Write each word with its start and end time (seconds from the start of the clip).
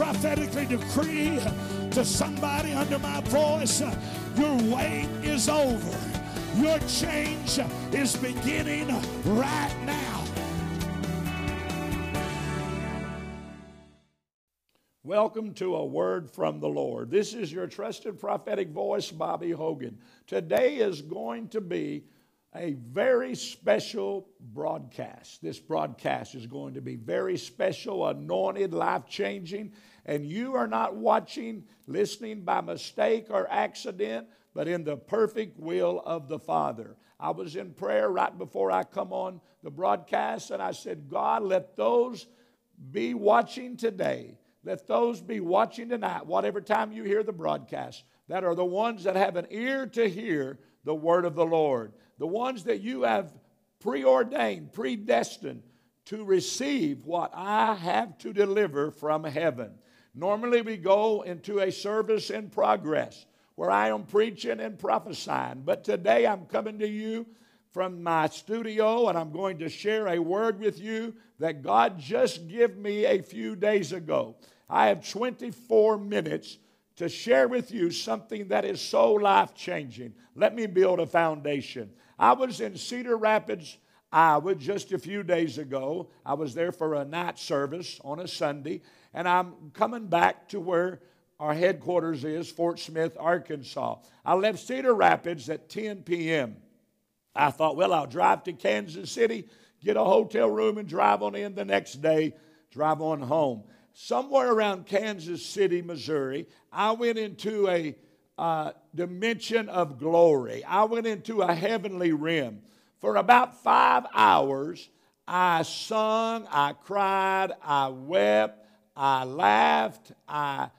prophetically 0.00 0.64
decree 0.64 1.38
to 1.90 2.02
somebody 2.02 2.72
under 2.72 2.98
my 3.00 3.20
voice 3.24 3.82
your 4.34 4.56
wait 4.74 5.06
is 5.22 5.46
over. 5.46 5.98
Your 6.56 6.78
change 6.88 7.60
is 7.92 8.16
beginning 8.16 8.88
right 9.26 9.76
now. 9.84 10.24
Welcome 15.02 15.52
to 15.54 15.76
a 15.76 15.84
word 15.84 16.30
from 16.30 16.60
the 16.60 16.68
Lord. 16.68 17.10
This 17.10 17.34
is 17.34 17.52
your 17.52 17.66
trusted 17.66 18.18
prophetic 18.18 18.70
voice, 18.70 19.10
Bobby 19.10 19.50
Hogan. 19.50 19.98
Today 20.26 20.76
is 20.76 21.02
going 21.02 21.48
to 21.48 21.60
be 21.60 22.04
a 22.54 22.72
very 22.72 23.34
special 23.34 24.28
broadcast. 24.52 25.40
This 25.40 25.58
broadcast 25.60 26.34
is 26.34 26.46
going 26.46 26.74
to 26.74 26.80
be 26.80 26.96
very 26.96 27.36
special, 27.36 28.08
anointed, 28.08 28.74
life 28.74 29.06
changing, 29.08 29.72
and 30.06 30.26
you 30.26 30.54
are 30.54 30.66
not 30.66 30.96
watching, 30.96 31.64
listening 31.86 32.42
by 32.42 32.60
mistake 32.60 33.26
or 33.30 33.50
accident, 33.50 34.26
but 34.54 34.68
in 34.68 34.84
the 34.84 34.96
perfect 34.96 35.58
will 35.58 36.02
of 36.04 36.28
the 36.28 36.38
Father. 36.38 36.96
I 37.18 37.30
was 37.30 37.56
in 37.56 37.72
prayer 37.72 38.08
right 38.08 38.36
before 38.36 38.72
I 38.72 38.82
come 38.82 39.12
on 39.12 39.40
the 39.62 39.70
broadcast, 39.70 40.50
and 40.50 40.62
I 40.62 40.72
said, 40.72 41.08
God, 41.08 41.42
let 41.42 41.76
those 41.76 42.26
be 42.90 43.14
watching 43.14 43.76
today, 43.76 44.38
let 44.64 44.86
those 44.86 45.20
be 45.20 45.40
watching 45.40 45.90
tonight, 45.90 46.26
whatever 46.26 46.60
time 46.60 46.92
you 46.92 47.04
hear 47.04 47.22
the 47.22 47.32
broadcast, 47.32 48.04
that 48.28 48.42
are 48.42 48.54
the 48.54 48.64
ones 48.64 49.04
that 49.04 49.16
have 49.16 49.36
an 49.36 49.46
ear 49.50 49.86
to 49.86 50.08
hear 50.08 50.58
the 50.84 50.94
word 50.94 51.24
of 51.24 51.34
the 51.34 51.44
Lord, 51.44 51.92
the 52.18 52.26
ones 52.26 52.64
that 52.64 52.80
you 52.80 53.02
have 53.02 53.32
preordained, 53.80 54.72
predestined 54.72 55.62
to 56.06 56.24
receive 56.24 57.04
what 57.04 57.30
I 57.34 57.74
have 57.74 58.16
to 58.18 58.32
deliver 58.32 58.90
from 58.90 59.24
heaven. 59.24 59.74
Normally, 60.14 60.62
we 60.62 60.76
go 60.76 61.22
into 61.22 61.60
a 61.60 61.70
service 61.70 62.30
in 62.30 62.50
progress 62.50 63.26
where 63.54 63.70
I 63.70 63.88
am 63.88 64.04
preaching 64.04 64.60
and 64.60 64.78
prophesying, 64.78 65.62
but 65.64 65.84
today 65.84 66.26
I'm 66.26 66.46
coming 66.46 66.78
to 66.78 66.88
you 66.88 67.26
from 67.72 68.02
my 68.02 68.26
studio 68.28 69.08
and 69.08 69.16
I'm 69.16 69.32
going 69.32 69.58
to 69.58 69.68
share 69.68 70.08
a 70.08 70.18
word 70.18 70.58
with 70.58 70.80
you 70.80 71.14
that 71.38 71.62
God 71.62 71.98
just 71.98 72.48
gave 72.48 72.76
me 72.76 73.04
a 73.04 73.22
few 73.22 73.54
days 73.54 73.92
ago. 73.92 74.36
I 74.68 74.88
have 74.88 75.08
24 75.08 75.98
minutes 75.98 76.58
to 76.96 77.08
share 77.08 77.48
with 77.48 77.72
you 77.72 77.90
something 77.90 78.48
that 78.48 78.64
is 78.64 78.80
so 78.80 79.12
life 79.12 79.54
changing. 79.54 80.14
Let 80.34 80.54
me 80.54 80.66
build 80.66 81.00
a 81.00 81.06
foundation. 81.06 81.90
I 82.18 82.32
was 82.32 82.60
in 82.60 82.76
Cedar 82.76 83.16
Rapids, 83.16 83.78
Iowa 84.12 84.54
just 84.54 84.92
a 84.92 84.98
few 84.98 85.22
days 85.22 85.58
ago. 85.58 86.10
I 86.26 86.34
was 86.34 86.54
there 86.54 86.72
for 86.72 86.94
a 86.94 87.04
night 87.04 87.38
service 87.38 88.00
on 88.04 88.20
a 88.20 88.26
Sunday, 88.26 88.82
and 89.14 89.28
I'm 89.28 89.70
coming 89.72 90.06
back 90.06 90.48
to 90.50 90.60
where 90.60 91.00
our 91.38 91.54
headquarters 91.54 92.24
is, 92.24 92.50
Fort 92.50 92.78
Smith, 92.78 93.16
Arkansas. 93.18 93.96
I 94.24 94.34
left 94.34 94.58
Cedar 94.58 94.94
Rapids 94.94 95.48
at 95.48 95.68
10 95.70 96.02
p.m. 96.02 96.56
I 97.34 97.50
thought, 97.50 97.76
well, 97.76 97.92
I'll 97.92 98.06
drive 98.06 98.44
to 98.44 98.52
Kansas 98.52 99.10
City, 99.10 99.48
get 99.82 99.96
a 99.96 100.04
hotel 100.04 100.50
room, 100.50 100.76
and 100.76 100.88
drive 100.88 101.22
on 101.22 101.34
in 101.34 101.54
the 101.54 101.64
next 101.64 102.02
day, 102.02 102.34
drive 102.70 103.00
on 103.00 103.20
home. 103.20 103.62
Somewhere 103.94 104.52
around 104.52 104.86
Kansas 104.86 105.44
City, 105.44 105.82
Missouri, 105.82 106.46
I 106.72 106.92
went 106.92 107.18
into 107.18 107.68
a 107.68 107.96
uh, 108.36 108.72
dimension 108.94 109.68
of 109.68 109.98
glory. 109.98 110.64
I 110.64 110.84
went 110.84 111.06
into 111.06 111.42
a 111.42 111.54
heavenly 111.54 112.12
realm. 112.12 112.60
For 113.00 113.16
about 113.16 113.62
five 113.62 114.04
hours, 114.14 114.88
I 115.26 115.62
sung, 115.62 116.46
I 116.50 116.74
cried, 116.74 117.52
I 117.62 117.88
wept, 117.88 118.66
I 118.94 119.24
laughed, 119.24 120.12
I 120.28 120.70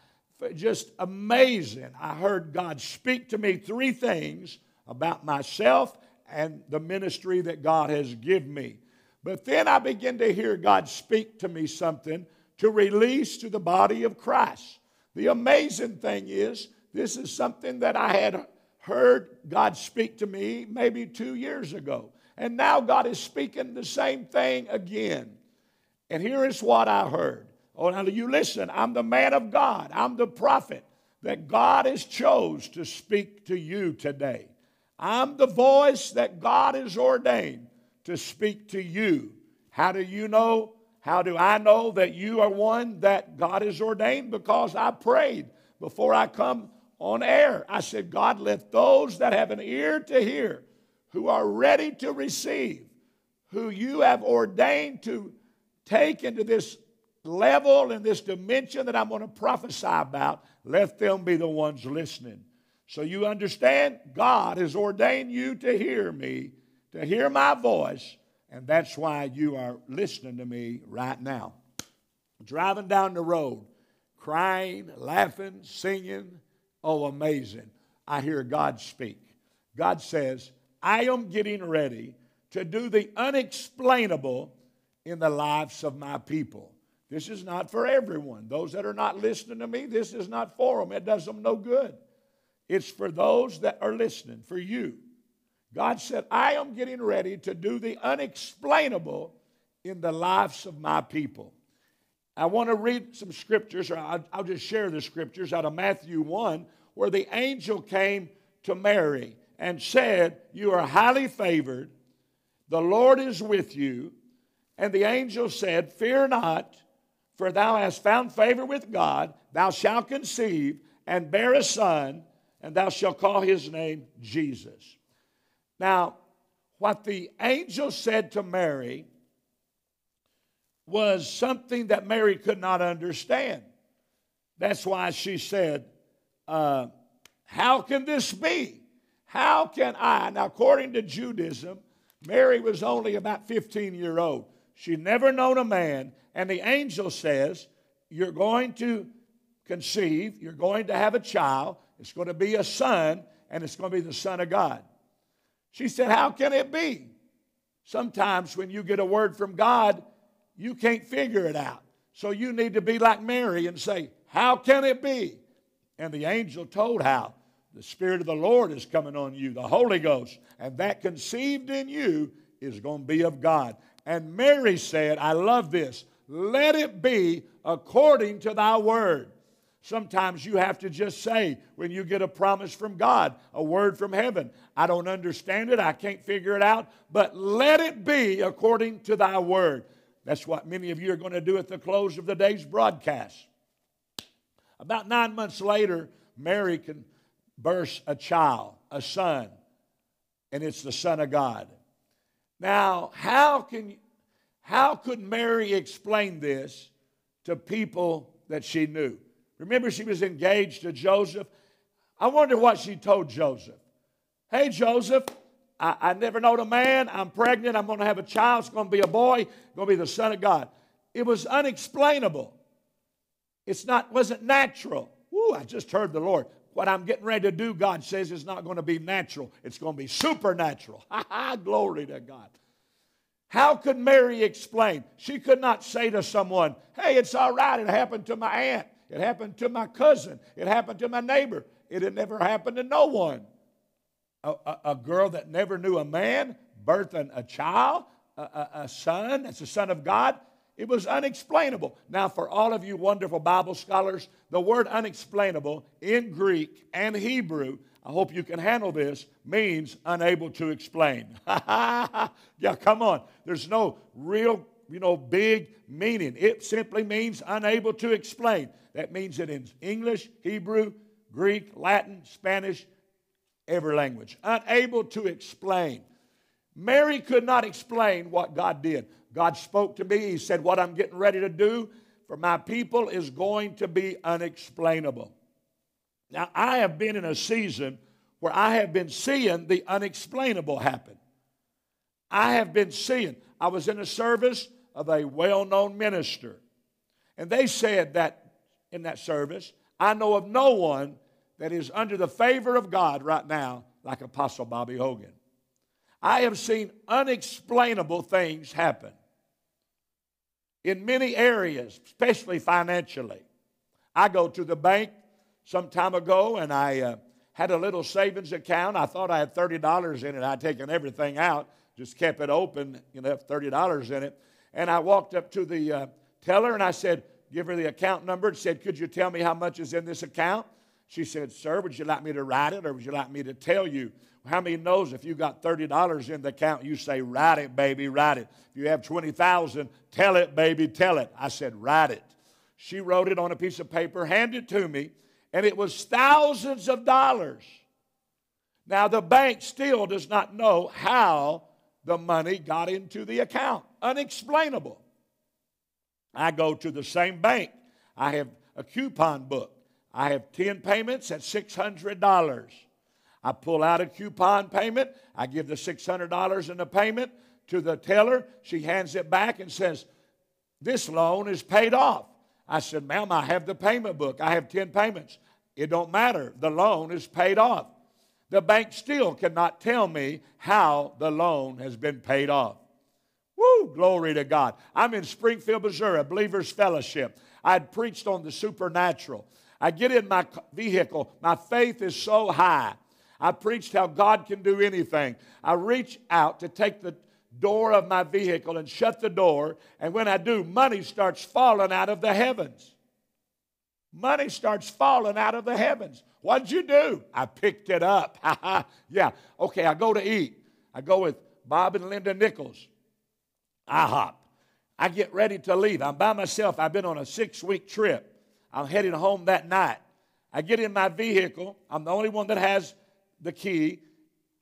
just 0.55 0.91
amazing. 0.99 1.89
I 1.99 2.15
heard 2.15 2.53
God 2.53 2.81
speak 2.81 3.29
to 3.29 3.37
me 3.37 3.57
three 3.57 3.91
things 3.91 4.57
about 4.87 5.25
myself 5.25 5.97
and 6.31 6.61
the 6.69 6.79
ministry 6.79 7.41
that 7.41 7.61
God 7.61 7.89
has 7.89 8.15
given 8.15 8.53
me. 8.53 8.79
But 9.23 9.45
then 9.45 9.67
I 9.67 9.79
began 9.79 10.17
to 10.17 10.33
hear 10.33 10.57
God 10.57 10.89
speak 10.89 11.39
to 11.39 11.47
me 11.47 11.67
something 11.67 12.25
to 12.57 12.69
release 12.69 13.37
to 13.37 13.49
the 13.49 13.59
body 13.59 14.03
of 14.03 14.17
Christ. 14.17 14.79
The 15.15 15.27
amazing 15.27 15.97
thing 15.97 16.25
is, 16.27 16.69
this 16.93 17.17
is 17.17 17.33
something 17.33 17.79
that 17.79 17.95
I 17.95 18.13
had 18.13 18.47
heard 18.81 19.37
God 19.47 19.77
speak 19.77 20.17
to 20.19 20.27
me 20.27 20.65
maybe 20.69 21.05
two 21.05 21.35
years 21.35 21.73
ago. 21.73 22.11
And 22.37 22.57
now 22.57 22.81
God 22.81 23.05
is 23.05 23.19
speaking 23.19 23.73
the 23.73 23.85
same 23.85 24.25
thing 24.25 24.67
again. 24.69 25.37
And 26.09 26.21
here 26.21 26.43
is 26.45 26.61
what 26.61 26.87
I 26.87 27.07
heard. 27.07 27.47
Oh, 27.75 27.89
now 27.89 28.01
you 28.01 28.29
listen. 28.29 28.69
I'm 28.73 28.93
the 28.93 29.03
man 29.03 29.33
of 29.33 29.51
God. 29.51 29.91
I'm 29.93 30.17
the 30.17 30.27
prophet 30.27 30.83
that 31.21 31.47
God 31.47 31.85
has 31.85 32.03
chose 32.03 32.67
to 32.69 32.83
speak 32.83 33.45
to 33.45 33.55
you 33.55 33.93
today. 33.93 34.47
I'm 34.97 35.37
the 35.37 35.47
voice 35.47 36.11
that 36.11 36.39
God 36.39 36.75
has 36.75 36.97
ordained 36.97 37.67
to 38.05 38.17
speak 38.17 38.69
to 38.69 38.81
you. 38.81 39.33
How 39.69 39.91
do 39.91 40.01
you 40.01 40.27
know? 40.27 40.73
How 40.99 41.21
do 41.23 41.37
I 41.37 41.57
know 41.57 41.91
that 41.91 42.13
you 42.13 42.41
are 42.41 42.49
one 42.49 42.99
that 42.99 43.37
God 43.37 43.61
has 43.63 43.81
ordained? 43.81 44.31
Because 44.31 44.75
I 44.75 44.91
prayed 44.91 45.47
before 45.79 46.13
I 46.13 46.27
come 46.27 46.69
on 47.01 47.23
air. 47.23 47.65
I 47.67 47.81
said, 47.81 48.11
God, 48.11 48.39
let 48.39 48.71
those 48.71 49.17
that 49.17 49.33
have 49.33 49.49
an 49.51 49.59
ear 49.59 49.99
to 49.99 50.21
hear, 50.21 50.63
who 51.09 51.27
are 51.27 51.45
ready 51.45 51.91
to 51.95 52.13
receive, 52.13 52.85
who 53.47 53.69
you 53.69 54.01
have 54.01 54.23
ordained 54.23 55.03
to 55.03 55.33
take 55.85 56.23
into 56.23 56.43
this 56.43 56.77
level 57.23 57.91
and 57.91 58.05
this 58.05 58.21
dimension 58.21 58.85
that 58.85 58.95
I'm 58.95 59.09
going 59.09 59.21
to 59.21 59.27
prophesy 59.27 59.87
about, 59.87 60.43
let 60.63 60.99
them 60.99 61.23
be 61.23 61.35
the 61.35 61.47
ones 61.47 61.85
listening. 61.85 62.43
So 62.87 63.01
you 63.01 63.25
understand, 63.25 63.99
God 64.13 64.57
has 64.57 64.75
ordained 64.75 65.31
you 65.31 65.55
to 65.55 65.77
hear 65.77 66.11
me, 66.11 66.51
to 66.91 67.03
hear 67.03 67.29
my 67.29 67.55
voice, 67.55 68.15
and 68.51 68.67
that's 68.67 68.97
why 68.97 69.23
you 69.23 69.55
are 69.55 69.77
listening 69.87 70.37
to 70.37 70.45
me 70.45 70.81
right 70.85 71.19
now. 71.19 71.53
Driving 72.43 72.87
down 72.87 73.13
the 73.15 73.21
road, 73.21 73.65
crying, 74.17 74.91
laughing, 74.97 75.61
singing. 75.63 76.39
Oh, 76.83 77.05
amazing. 77.05 77.69
I 78.07 78.21
hear 78.21 78.43
God 78.43 78.79
speak. 78.79 79.19
God 79.77 80.01
says, 80.01 80.51
I 80.81 81.05
am 81.05 81.29
getting 81.29 81.63
ready 81.63 82.15
to 82.51 82.65
do 82.65 82.89
the 82.89 83.09
unexplainable 83.15 84.53
in 85.05 85.19
the 85.19 85.29
lives 85.29 85.83
of 85.83 85.97
my 85.97 86.17
people. 86.17 86.71
This 87.09 87.29
is 87.29 87.43
not 87.43 87.69
for 87.69 87.87
everyone. 87.87 88.47
Those 88.47 88.71
that 88.71 88.85
are 88.85 88.93
not 88.93 89.19
listening 89.19 89.59
to 89.59 89.67
me, 89.67 89.85
this 89.85 90.13
is 90.13 90.27
not 90.27 90.55
for 90.55 90.79
them. 90.79 90.91
It 90.91 91.05
does 91.05 91.25
them 91.25 91.41
no 91.41 91.55
good. 91.55 91.93
It's 92.69 92.89
for 92.89 93.11
those 93.11 93.59
that 93.59 93.79
are 93.81 93.93
listening, 93.93 94.43
for 94.47 94.57
you. 94.57 94.95
God 95.73 95.99
said, 95.99 96.25
I 96.31 96.53
am 96.53 96.73
getting 96.73 97.01
ready 97.01 97.37
to 97.39 97.53
do 97.53 97.79
the 97.79 97.97
unexplainable 98.01 99.33
in 99.83 100.01
the 100.01 100.11
lives 100.11 100.65
of 100.65 100.79
my 100.79 101.01
people. 101.01 101.53
I 102.41 102.45
want 102.45 102.69
to 102.69 102.75
read 102.75 103.15
some 103.15 103.31
scriptures, 103.31 103.91
or 103.91 103.97
I'll, 103.97 104.43
just 104.43 104.65
share 104.65 104.89
the 104.89 104.99
scriptures 104.99 105.53
out 105.53 105.63
of 105.63 105.73
Matthew 105.73 106.21
1, 106.21 106.65
where 106.95 107.11
the 107.11 107.27
angel 107.31 107.79
came 107.79 108.29
to 108.63 108.73
Mary 108.73 109.37
and 109.59 109.79
said, 109.79 110.37
You 110.51 110.71
are 110.71 110.87
highly 110.87 111.27
favored, 111.27 111.91
the 112.67 112.81
Lord 112.81 113.19
is 113.19 113.43
with 113.43 113.75
you. 113.75 114.11
And 114.75 114.91
the 114.91 115.03
angel 115.03 115.51
said, 115.51 115.93
Fear 115.93 116.29
not 116.29 116.75
for 117.35 117.51
thou 117.51 117.77
hast 117.77 118.01
found 118.01 118.31
favor 118.31 118.65
with 118.65 118.91
God, 118.91 119.35
thou 119.53 119.69
shalt 119.69 120.07
conceive 120.07 120.79
and 121.05 121.29
bear 121.29 121.53
a 121.53 121.61
son, 121.63 122.23
and 122.59 122.73
thou 122.73 122.89
shalt 122.89 123.19
call 123.19 123.41
his 123.41 123.71
name 123.71 124.07
Jesus. 124.19 124.97
Now, 125.79 126.15
what 126.79 127.03
the 127.03 127.29
angel 127.39 127.91
said 127.91 128.31
to 128.31 128.41
Mary 128.41 129.05
was 130.91 131.31
something 131.31 131.87
that 131.87 132.05
Mary 132.05 132.37
could 132.37 132.59
not 132.59 132.81
understand. 132.81 133.63
That's 134.57 134.85
why 134.85 135.09
she 135.09 135.37
said, 135.37 135.85
uh, 136.47 136.87
How 137.45 137.81
can 137.81 138.05
this 138.05 138.31
be? 138.31 138.81
How 139.25 139.67
can 139.67 139.95
I? 139.97 140.29
Now, 140.29 140.45
according 140.45 140.93
to 140.93 141.01
Judaism, 141.01 141.79
Mary 142.27 142.59
was 142.59 142.83
only 142.83 143.15
about 143.15 143.47
15 143.47 143.95
year 143.95 144.19
old. 144.19 144.45
She'd 144.75 144.99
never 144.99 145.31
known 145.31 145.57
a 145.57 145.63
man, 145.63 146.11
and 146.35 146.49
the 146.49 146.61
angel 146.67 147.09
says, 147.09 147.67
You're 148.09 148.31
going 148.31 148.73
to 148.73 149.07
conceive, 149.65 150.41
you're 150.41 150.53
going 150.53 150.87
to 150.87 150.95
have 150.95 151.15
a 151.15 151.19
child, 151.19 151.77
it's 151.99 152.13
going 152.13 152.27
to 152.27 152.33
be 152.33 152.55
a 152.55 152.63
son, 152.63 153.23
and 153.49 153.63
it's 153.63 153.75
going 153.75 153.91
to 153.91 153.95
be 153.95 154.01
the 154.01 154.13
Son 154.13 154.39
of 154.39 154.49
God. 154.49 154.83
She 155.71 155.87
said, 155.87 156.09
How 156.11 156.31
can 156.31 156.53
it 156.53 156.71
be? 156.71 157.07
Sometimes 157.83 158.55
when 158.55 158.69
you 158.69 158.83
get 158.83 158.99
a 158.99 159.05
word 159.05 159.35
from 159.35 159.55
God, 159.55 160.03
you 160.61 160.75
can't 160.75 161.05
figure 161.05 161.45
it 161.45 161.55
out. 161.55 161.81
So 162.13 162.31
you 162.31 162.53
need 162.53 162.73
to 162.73 162.81
be 162.81 162.99
like 162.99 163.21
Mary 163.21 163.67
and 163.67 163.79
say, 163.79 164.11
How 164.27 164.55
can 164.55 164.83
it 164.83 165.01
be? 165.01 165.39
And 165.97 166.13
the 166.13 166.25
angel 166.25 166.65
told 166.65 167.01
how. 167.01 167.33
The 167.73 167.83
Spirit 167.83 168.19
of 168.19 168.27
the 168.27 168.33
Lord 168.33 168.71
is 168.71 168.85
coming 168.85 169.15
on 169.15 169.33
you, 169.33 169.53
the 169.53 169.61
Holy 169.61 169.99
Ghost, 169.99 170.37
and 170.59 170.77
that 170.77 171.01
conceived 171.01 171.69
in 171.69 171.87
you 171.87 172.31
is 172.59 172.81
going 172.81 173.01
to 173.01 173.07
be 173.07 173.21
of 173.21 173.39
God. 173.39 173.77
And 174.05 174.35
Mary 174.35 174.77
said, 174.77 175.17
I 175.17 175.31
love 175.31 175.71
this. 175.71 176.03
let 176.27 176.75
it 176.75 177.01
be 177.01 177.43
according 177.63 178.39
to 178.39 178.53
thy 178.53 178.77
word. 178.77 179.31
Sometimes 179.83 180.45
you 180.45 180.57
have 180.57 180.77
to 180.79 180.89
just 180.89 181.23
say, 181.23 181.57
when 181.75 181.91
you 181.91 182.03
get 182.03 182.21
a 182.21 182.27
promise 182.27 182.73
from 182.73 182.97
God, 182.97 183.35
a 183.53 183.63
word 183.63 183.97
from 183.97 184.13
heaven, 184.13 184.51
I 184.77 184.85
don't 184.85 185.07
understand 185.07 185.71
it, 185.71 185.79
I 185.79 185.93
can't 185.93 186.23
figure 186.23 186.55
it 186.55 186.61
out, 186.61 186.89
but 187.11 187.35
let 187.35 187.79
it 187.79 188.05
be 188.05 188.41
according 188.41 188.99
to 189.01 189.15
thy 189.15 189.39
word. 189.39 189.85
That's 190.23 190.45
what 190.45 190.67
many 190.67 190.91
of 190.91 191.01
you 191.01 191.11
are 191.11 191.17
going 191.17 191.33
to 191.33 191.41
do 191.41 191.57
at 191.57 191.67
the 191.67 191.77
close 191.77 192.17
of 192.17 192.25
the 192.25 192.35
day's 192.35 192.65
broadcast. 192.65 193.47
About 194.79 195.07
nine 195.07 195.35
months 195.35 195.61
later, 195.61 196.09
Mary 196.37 196.77
can 196.77 197.05
burst 197.57 198.01
a 198.07 198.15
child, 198.15 198.75
a 198.91 199.01
son, 199.01 199.49
and 200.51 200.63
it's 200.63 200.81
the 200.81 200.91
Son 200.91 201.19
of 201.19 201.31
God. 201.31 201.67
Now, 202.59 203.11
how 203.13 203.61
can 203.61 203.97
how 204.61 204.95
could 204.95 205.19
Mary 205.19 205.73
explain 205.73 206.39
this 206.39 206.89
to 207.45 207.55
people 207.55 208.33
that 208.47 208.63
she 208.63 208.85
knew? 208.85 209.17
Remember, 209.57 209.91
she 209.91 210.03
was 210.03 210.21
engaged 210.21 210.83
to 210.83 210.91
Joseph. 210.91 211.47
I 212.19 212.27
wonder 212.27 212.57
what 212.57 212.77
she 212.77 212.95
told 212.95 213.29
Joseph. 213.29 213.79
Hey, 214.49 214.69
Joseph, 214.69 215.25
I, 215.81 215.95
I 215.99 216.13
never 216.13 216.39
knowed 216.39 216.59
a 216.59 216.65
man. 216.65 217.09
I'm 217.11 217.31
pregnant. 217.31 217.75
I'm 217.75 217.87
going 217.87 217.99
to 217.99 218.05
have 218.05 218.19
a 218.19 218.23
child. 218.23 218.65
It's 218.65 218.69
going 218.73 218.85
to 218.85 218.91
be 218.91 218.99
a 218.99 219.07
boy. 219.07 219.47
Going 219.75 219.87
to 219.87 219.91
be 219.91 219.95
the 219.95 220.05
Son 220.05 220.31
of 220.31 220.39
God. 220.39 220.69
It 221.13 221.25
was 221.25 221.45
unexplainable. 221.47 222.53
It's 223.65 223.85
not 223.85 224.11
wasn't 224.13 224.43
natural. 224.43 225.11
Ooh, 225.33 225.53
I 225.57 225.63
just 225.63 225.91
heard 225.91 226.13
the 226.13 226.19
Lord. 226.19 226.45
What 226.73 226.87
I'm 226.87 227.03
getting 227.03 227.25
ready 227.25 227.43
to 227.43 227.51
do, 227.51 227.73
God 227.73 228.03
says, 228.03 228.31
is 228.31 228.45
not 228.45 228.63
going 228.63 228.77
to 228.77 228.81
be 228.81 228.99
natural. 228.99 229.51
It's 229.63 229.77
going 229.77 229.93
to 229.93 229.97
be 229.97 230.07
supernatural. 230.07 231.03
Ha 231.11 231.57
Glory 231.61 232.05
to 232.05 232.19
God. 232.19 232.49
How 233.49 233.75
could 233.75 233.97
Mary 233.97 234.43
explain? 234.43 235.03
She 235.17 235.39
could 235.39 235.59
not 235.59 235.83
say 235.83 236.09
to 236.11 236.23
someone, 236.23 236.75
Hey, 236.95 237.17
it's 237.17 237.35
all 237.35 237.53
right. 237.53 237.79
It 237.79 237.89
happened 237.89 238.27
to 238.27 238.35
my 238.35 238.53
aunt. 238.53 238.87
It 239.09 239.19
happened 239.19 239.57
to 239.57 239.67
my 239.67 239.87
cousin. 239.87 240.39
It 240.55 240.67
happened 240.67 240.99
to 240.99 241.09
my 241.09 241.19
neighbor. 241.19 241.65
It 241.89 242.03
had 242.03 242.15
never 242.15 242.37
happened 242.37 242.77
to 242.77 242.83
no 242.83 243.07
one. 243.07 243.45
A, 244.43 244.53
a, 244.65 244.77
a 244.85 244.95
girl 244.95 245.29
that 245.29 245.49
never 245.49 245.77
knew 245.77 245.97
a 245.97 246.05
man 246.05 246.55
birthing 246.85 247.29
a 247.35 247.43
child, 247.43 248.05
a, 248.37 248.67
a 248.73 248.87
son, 248.87 249.43
that's 249.43 249.59
the 249.59 249.67
Son 249.67 249.89
of 249.89 250.03
God. 250.03 250.35
It 250.77 250.87
was 250.87 251.05
unexplainable. 251.05 251.97
Now, 252.09 252.27
for 252.27 252.49
all 252.49 252.73
of 252.73 252.83
you 252.83 252.97
wonderful 252.97 253.39
Bible 253.39 253.75
scholars, 253.75 254.27
the 254.49 254.59
word 254.59 254.87
unexplainable 254.87 255.85
in 256.01 256.31
Greek 256.31 256.87
and 256.93 257.15
Hebrew, 257.15 257.77
I 258.03 258.11
hope 258.11 258.33
you 258.33 258.43
can 258.43 258.57
handle 258.57 258.91
this, 258.91 259.27
means 259.45 259.97
unable 260.05 260.49
to 260.51 260.69
explain. 260.69 261.39
yeah, 261.47 262.29
come 262.79 263.03
on. 263.03 263.21
There's 263.45 263.69
no 263.69 263.99
real, 264.15 264.65
you 264.89 264.99
know, 264.99 265.15
big 265.15 265.67
meaning. 265.87 266.35
It 266.37 266.63
simply 266.63 267.03
means 267.03 267.43
unable 267.45 267.93
to 267.93 268.11
explain. 268.11 268.69
That 268.93 269.11
means 269.11 269.37
that 269.37 269.49
in 269.49 269.69
English, 269.81 270.29
Hebrew, 270.41 270.93
Greek, 271.31 271.71
Latin, 271.75 272.21
Spanish, 272.23 272.87
every 273.71 273.95
language. 273.95 274.37
Unable 274.43 275.05
to 275.05 275.25
explain. 275.25 276.01
Mary 276.75 277.19
could 277.19 277.45
not 277.45 277.65
explain 277.65 278.29
what 278.29 278.55
God 278.55 278.81
did. 278.81 279.07
God 279.33 279.57
spoke 279.57 279.95
to 279.95 280.05
me. 280.05 280.19
He 280.19 280.37
said, 280.37 280.63
What 280.63 280.79
I'm 280.79 280.93
getting 280.93 281.17
ready 281.17 281.39
to 281.39 281.49
do 281.49 281.89
for 282.27 282.37
my 282.37 282.57
people 282.57 283.09
is 283.09 283.29
going 283.29 283.75
to 283.75 283.87
be 283.87 284.17
unexplainable. 284.23 285.31
Now, 286.29 286.49
I 286.55 286.77
have 286.77 286.97
been 286.97 287.15
in 287.15 287.25
a 287.25 287.35
season 287.35 287.97
where 288.39 288.55
I 288.55 288.75
have 288.75 288.93
been 288.93 289.09
seeing 289.09 289.67
the 289.67 289.83
unexplainable 289.87 290.79
happen. 290.79 291.17
I 292.29 292.53
have 292.53 292.71
been 292.71 292.91
seeing, 292.91 293.35
I 293.59 293.67
was 293.67 293.87
in 293.87 293.99
a 293.99 294.05
service 294.05 294.67
of 294.95 295.09
a 295.09 295.25
well 295.25 295.65
known 295.65 295.97
minister, 295.97 296.57
and 297.37 297.49
they 297.49 297.67
said 297.67 298.13
that 298.13 298.53
in 298.91 299.03
that 299.03 299.19
service. 299.19 299.71
I 299.99 300.13
know 300.13 300.35
of 300.35 300.47
no 300.47 300.71
one 300.71 301.17
that 301.61 301.71
is 301.71 301.91
under 301.93 302.17
the 302.17 302.27
favor 302.27 302.75
of 302.75 302.89
God 302.89 303.21
right 303.21 303.47
now 303.47 303.83
like 304.03 304.21
Apostle 304.21 304.65
Bobby 304.65 304.97
Hogan. 304.97 305.31
I 306.19 306.41
have 306.41 306.57
seen 306.57 306.89
unexplainable 307.07 308.23
things 308.23 308.71
happen 308.71 309.11
in 310.83 311.05
many 311.05 311.35
areas, 311.35 311.99
especially 312.03 312.57
financially. 312.57 313.43
I 314.15 314.27
go 314.29 314.47
to 314.47 314.63
the 314.63 314.75
bank 314.75 315.11
some 315.63 315.89
time 315.89 316.15
ago 316.15 316.57
and 316.57 316.73
I 316.73 317.01
uh, 317.01 317.15
had 317.51 317.69
a 317.69 317.77
little 317.77 318.03
savings 318.03 318.53
account. 318.53 318.97
I 318.97 319.05
thought 319.05 319.29
I 319.29 319.37
had 319.37 319.53
$30 319.53 320.23
in 320.23 320.35
it. 320.35 320.41
I'd 320.41 320.61
taken 320.61 320.89
everything 320.89 321.37
out, 321.37 321.69
just 321.95 322.17
kept 322.17 322.41
it 322.41 322.49
open, 322.49 322.99
you 323.13 323.21
know, 323.21 323.37
$30 323.37 324.09
in 324.09 324.23
it. 324.23 324.39
And 324.73 324.89
I 324.89 324.97
walked 324.97 325.35
up 325.35 325.51
to 325.51 325.65
the 325.65 325.93
uh, 325.93 326.07
teller 326.43 326.73
and 326.73 326.81
I 326.81 326.89
said, 326.89 327.21
give 327.53 327.67
her 327.67 327.75
the 327.75 327.85
account 327.85 328.25
number 328.25 328.47
and 328.47 328.57
said, 328.57 328.81
Could 328.81 328.97
you 328.97 329.05
tell 329.05 329.29
me 329.29 329.41
how 329.41 329.53
much 329.53 329.79
is 329.79 329.93
in 329.93 330.05
this 330.05 330.23
account? 330.23 330.65
She 331.11 331.25
said, 331.25 331.51
Sir, 331.51 331.81
would 331.81 331.99
you 331.99 332.05
like 332.05 332.23
me 332.23 332.31
to 332.31 332.41
write 332.41 332.71
it 332.71 332.85
or 332.85 332.93
would 332.93 333.03
you 333.03 333.11
like 333.11 333.29
me 333.29 333.43
to 333.43 333.53
tell 333.53 333.85
you? 333.85 334.13
How 334.45 334.61
many 334.61 334.77
knows 334.77 335.11
if 335.11 335.25
you 335.25 335.35
got 335.35 335.61
$30 335.61 336.29
in 336.29 336.41
the 336.41 336.47
account, 336.47 336.85
you 336.85 336.95
say, 336.95 337.19
Write 337.19 337.57
it, 337.57 337.75
baby, 337.75 338.07
write 338.07 338.37
it. 338.37 338.47
If 338.69 338.77
you 338.77 338.87
have 338.87 339.01
20000 339.01 339.89
tell 340.09 340.37
it, 340.37 340.55
baby, 340.55 340.87
tell 340.87 341.17
it. 341.17 341.29
I 341.37 341.49
said, 341.49 341.75
Write 341.75 342.11
it. 342.11 342.23
She 342.77 343.01
wrote 343.01 343.27
it 343.27 343.37
on 343.37 343.51
a 343.51 343.57
piece 343.57 343.81
of 343.81 343.91
paper, 343.91 344.25
handed 344.25 344.69
to 344.69 344.87
me, 344.87 345.11
and 345.51 345.65
it 345.65 345.75
was 345.75 346.05
thousands 346.05 346.87
of 346.87 347.03
dollars. 347.03 347.63
Now, 348.87 349.09
the 349.09 349.21
bank 349.21 349.63
still 349.63 350.05
does 350.05 350.29
not 350.29 350.55
know 350.55 350.91
how 350.93 351.63
the 352.05 352.17
money 352.17 352.57
got 352.57 352.89
into 352.89 353.25
the 353.25 353.39
account. 353.39 353.83
Unexplainable. 354.01 355.01
I 356.33 356.51
go 356.51 356.73
to 356.73 356.89
the 356.89 357.03
same 357.03 357.41
bank. 357.41 357.71
I 358.15 358.31
have 358.37 358.47
a 358.77 358.83
coupon 358.85 359.49
book. 359.49 359.75
I 360.13 360.31
have 360.31 360.51
10 360.51 360.81
payments 360.81 361.31
at 361.31 361.41
$600. 361.41 362.65
I 363.43 363.51
pull 363.53 363.83
out 363.83 364.01
a 364.01 364.05
coupon 364.05 364.69
payment. 364.69 365.09
I 365.35 365.47
give 365.47 365.67
the 365.67 365.75
$600 365.75 366.69
in 366.69 366.77
the 366.77 366.85
payment 366.85 367.31
to 367.67 367.81
the 367.81 367.95
teller. 367.95 368.45
She 368.61 368.81
hands 368.81 369.15
it 369.15 369.29
back 369.29 369.59
and 369.59 369.71
says, 369.71 370.05
This 370.81 371.09
loan 371.09 371.47
is 371.47 371.63
paid 371.63 371.93
off. 371.93 372.25
I 372.67 372.79
said, 372.79 373.05
Ma'am, 373.05 373.31
I 373.31 373.41
have 373.45 373.65
the 373.65 373.75
payment 373.75 374.17
book. 374.17 374.39
I 374.41 374.51
have 374.51 374.69
10 374.69 374.89
payments. 374.89 375.37
It 375.75 375.89
don't 375.89 376.11
matter. 376.11 376.53
The 376.59 376.69
loan 376.69 377.11
is 377.11 377.25
paid 377.25 377.57
off. 377.57 377.87
The 378.49 378.61
bank 378.61 378.91
still 378.91 379.33
cannot 379.33 379.79
tell 379.79 380.07
me 380.07 380.41
how 380.57 381.13
the 381.19 381.31
loan 381.31 381.77
has 381.77 381.95
been 381.95 382.19
paid 382.19 382.49
off. 382.49 382.75
Woo, 383.55 383.93
glory 383.95 384.33
to 384.33 384.43
God. 384.43 384.75
I'm 384.93 385.13
in 385.13 385.23
Springfield, 385.23 385.83
Missouri, 385.83 386.23
Believers 386.23 386.71
Fellowship. 386.71 387.39
I 387.63 387.73
had 387.73 387.91
preached 387.91 388.27
on 388.27 388.43
the 388.43 388.51
supernatural. 388.51 389.45
I 389.81 389.89
get 389.91 390.11
in 390.11 390.27
my 390.27 390.45
vehicle, 390.73 391.33
my 391.41 391.55
faith 391.55 392.01
is 392.01 392.15
so 392.15 392.51
high. 392.51 392.93
I 393.39 393.51
preached 393.51 393.93
how 393.93 394.05
God 394.05 394.45
can 394.45 394.61
do 394.61 394.79
anything. 394.79 395.35
I 395.63 395.73
reach 395.73 396.19
out 396.29 396.59
to 396.59 396.69
take 396.69 397.01
the 397.01 397.15
door 397.59 397.91
of 397.91 398.07
my 398.07 398.21
vehicle 398.23 398.77
and 398.77 398.87
shut 398.87 399.19
the 399.19 399.29
door, 399.29 399.77
and 399.99 400.13
when 400.13 400.27
I 400.27 400.37
do, 400.37 400.63
money 400.63 401.01
starts 401.01 401.43
falling 401.43 401.91
out 401.91 402.09
of 402.09 402.21
the 402.21 402.33
heavens. 402.33 402.93
Money 404.13 404.49
starts 404.49 404.89
falling 404.89 405.37
out 405.37 405.55
of 405.55 405.65
the 405.65 405.75
heavens. 405.75 406.21
What'd 406.41 406.69
you 406.69 406.83
do? 406.83 407.23
I 407.33 407.47
picked 407.47 407.89
it 407.89 408.03
up. 408.03 408.37
yeah. 409.09 409.31
Okay, 409.59 409.85
I 409.85 409.93
go 409.95 410.13
to 410.13 410.25
eat. 410.25 410.57
I 410.93 411.01
go 411.01 411.19
with 411.19 411.35
Bob 411.65 411.95
and 411.95 412.09
Linda 412.09 412.33
Nichols. 412.33 412.87
I 413.87 414.05
hop. 414.05 414.41
I 414.99 415.09
get 415.09 415.33
ready 415.33 415.57
to 415.59 415.75
leave. 415.75 416.01
I'm 416.01 416.15
by 416.15 416.33
myself. 416.33 416.77
I've 416.77 416.93
been 416.93 417.05
on 417.05 417.17
a 417.17 417.25
six 417.25 417.63
week 417.63 417.87
trip. 417.87 418.30
I'm 418.73 418.87
heading 418.87 419.13
home 419.13 419.45
that 419.45 419.67
night. 419.67 419.97
I 420.53 420.61
get 420.61 420.79
in 420.79 420.93
my 420.93 421.09
vehicle. 421.09 421.77
I'm 421.89 422.03
the 422.03 422.11
only 422.11 422.29
one 422.29 422.47
that 422.47 422.57
has 422.57 422.93
the 423.41 423.51
key. 423.51 424.01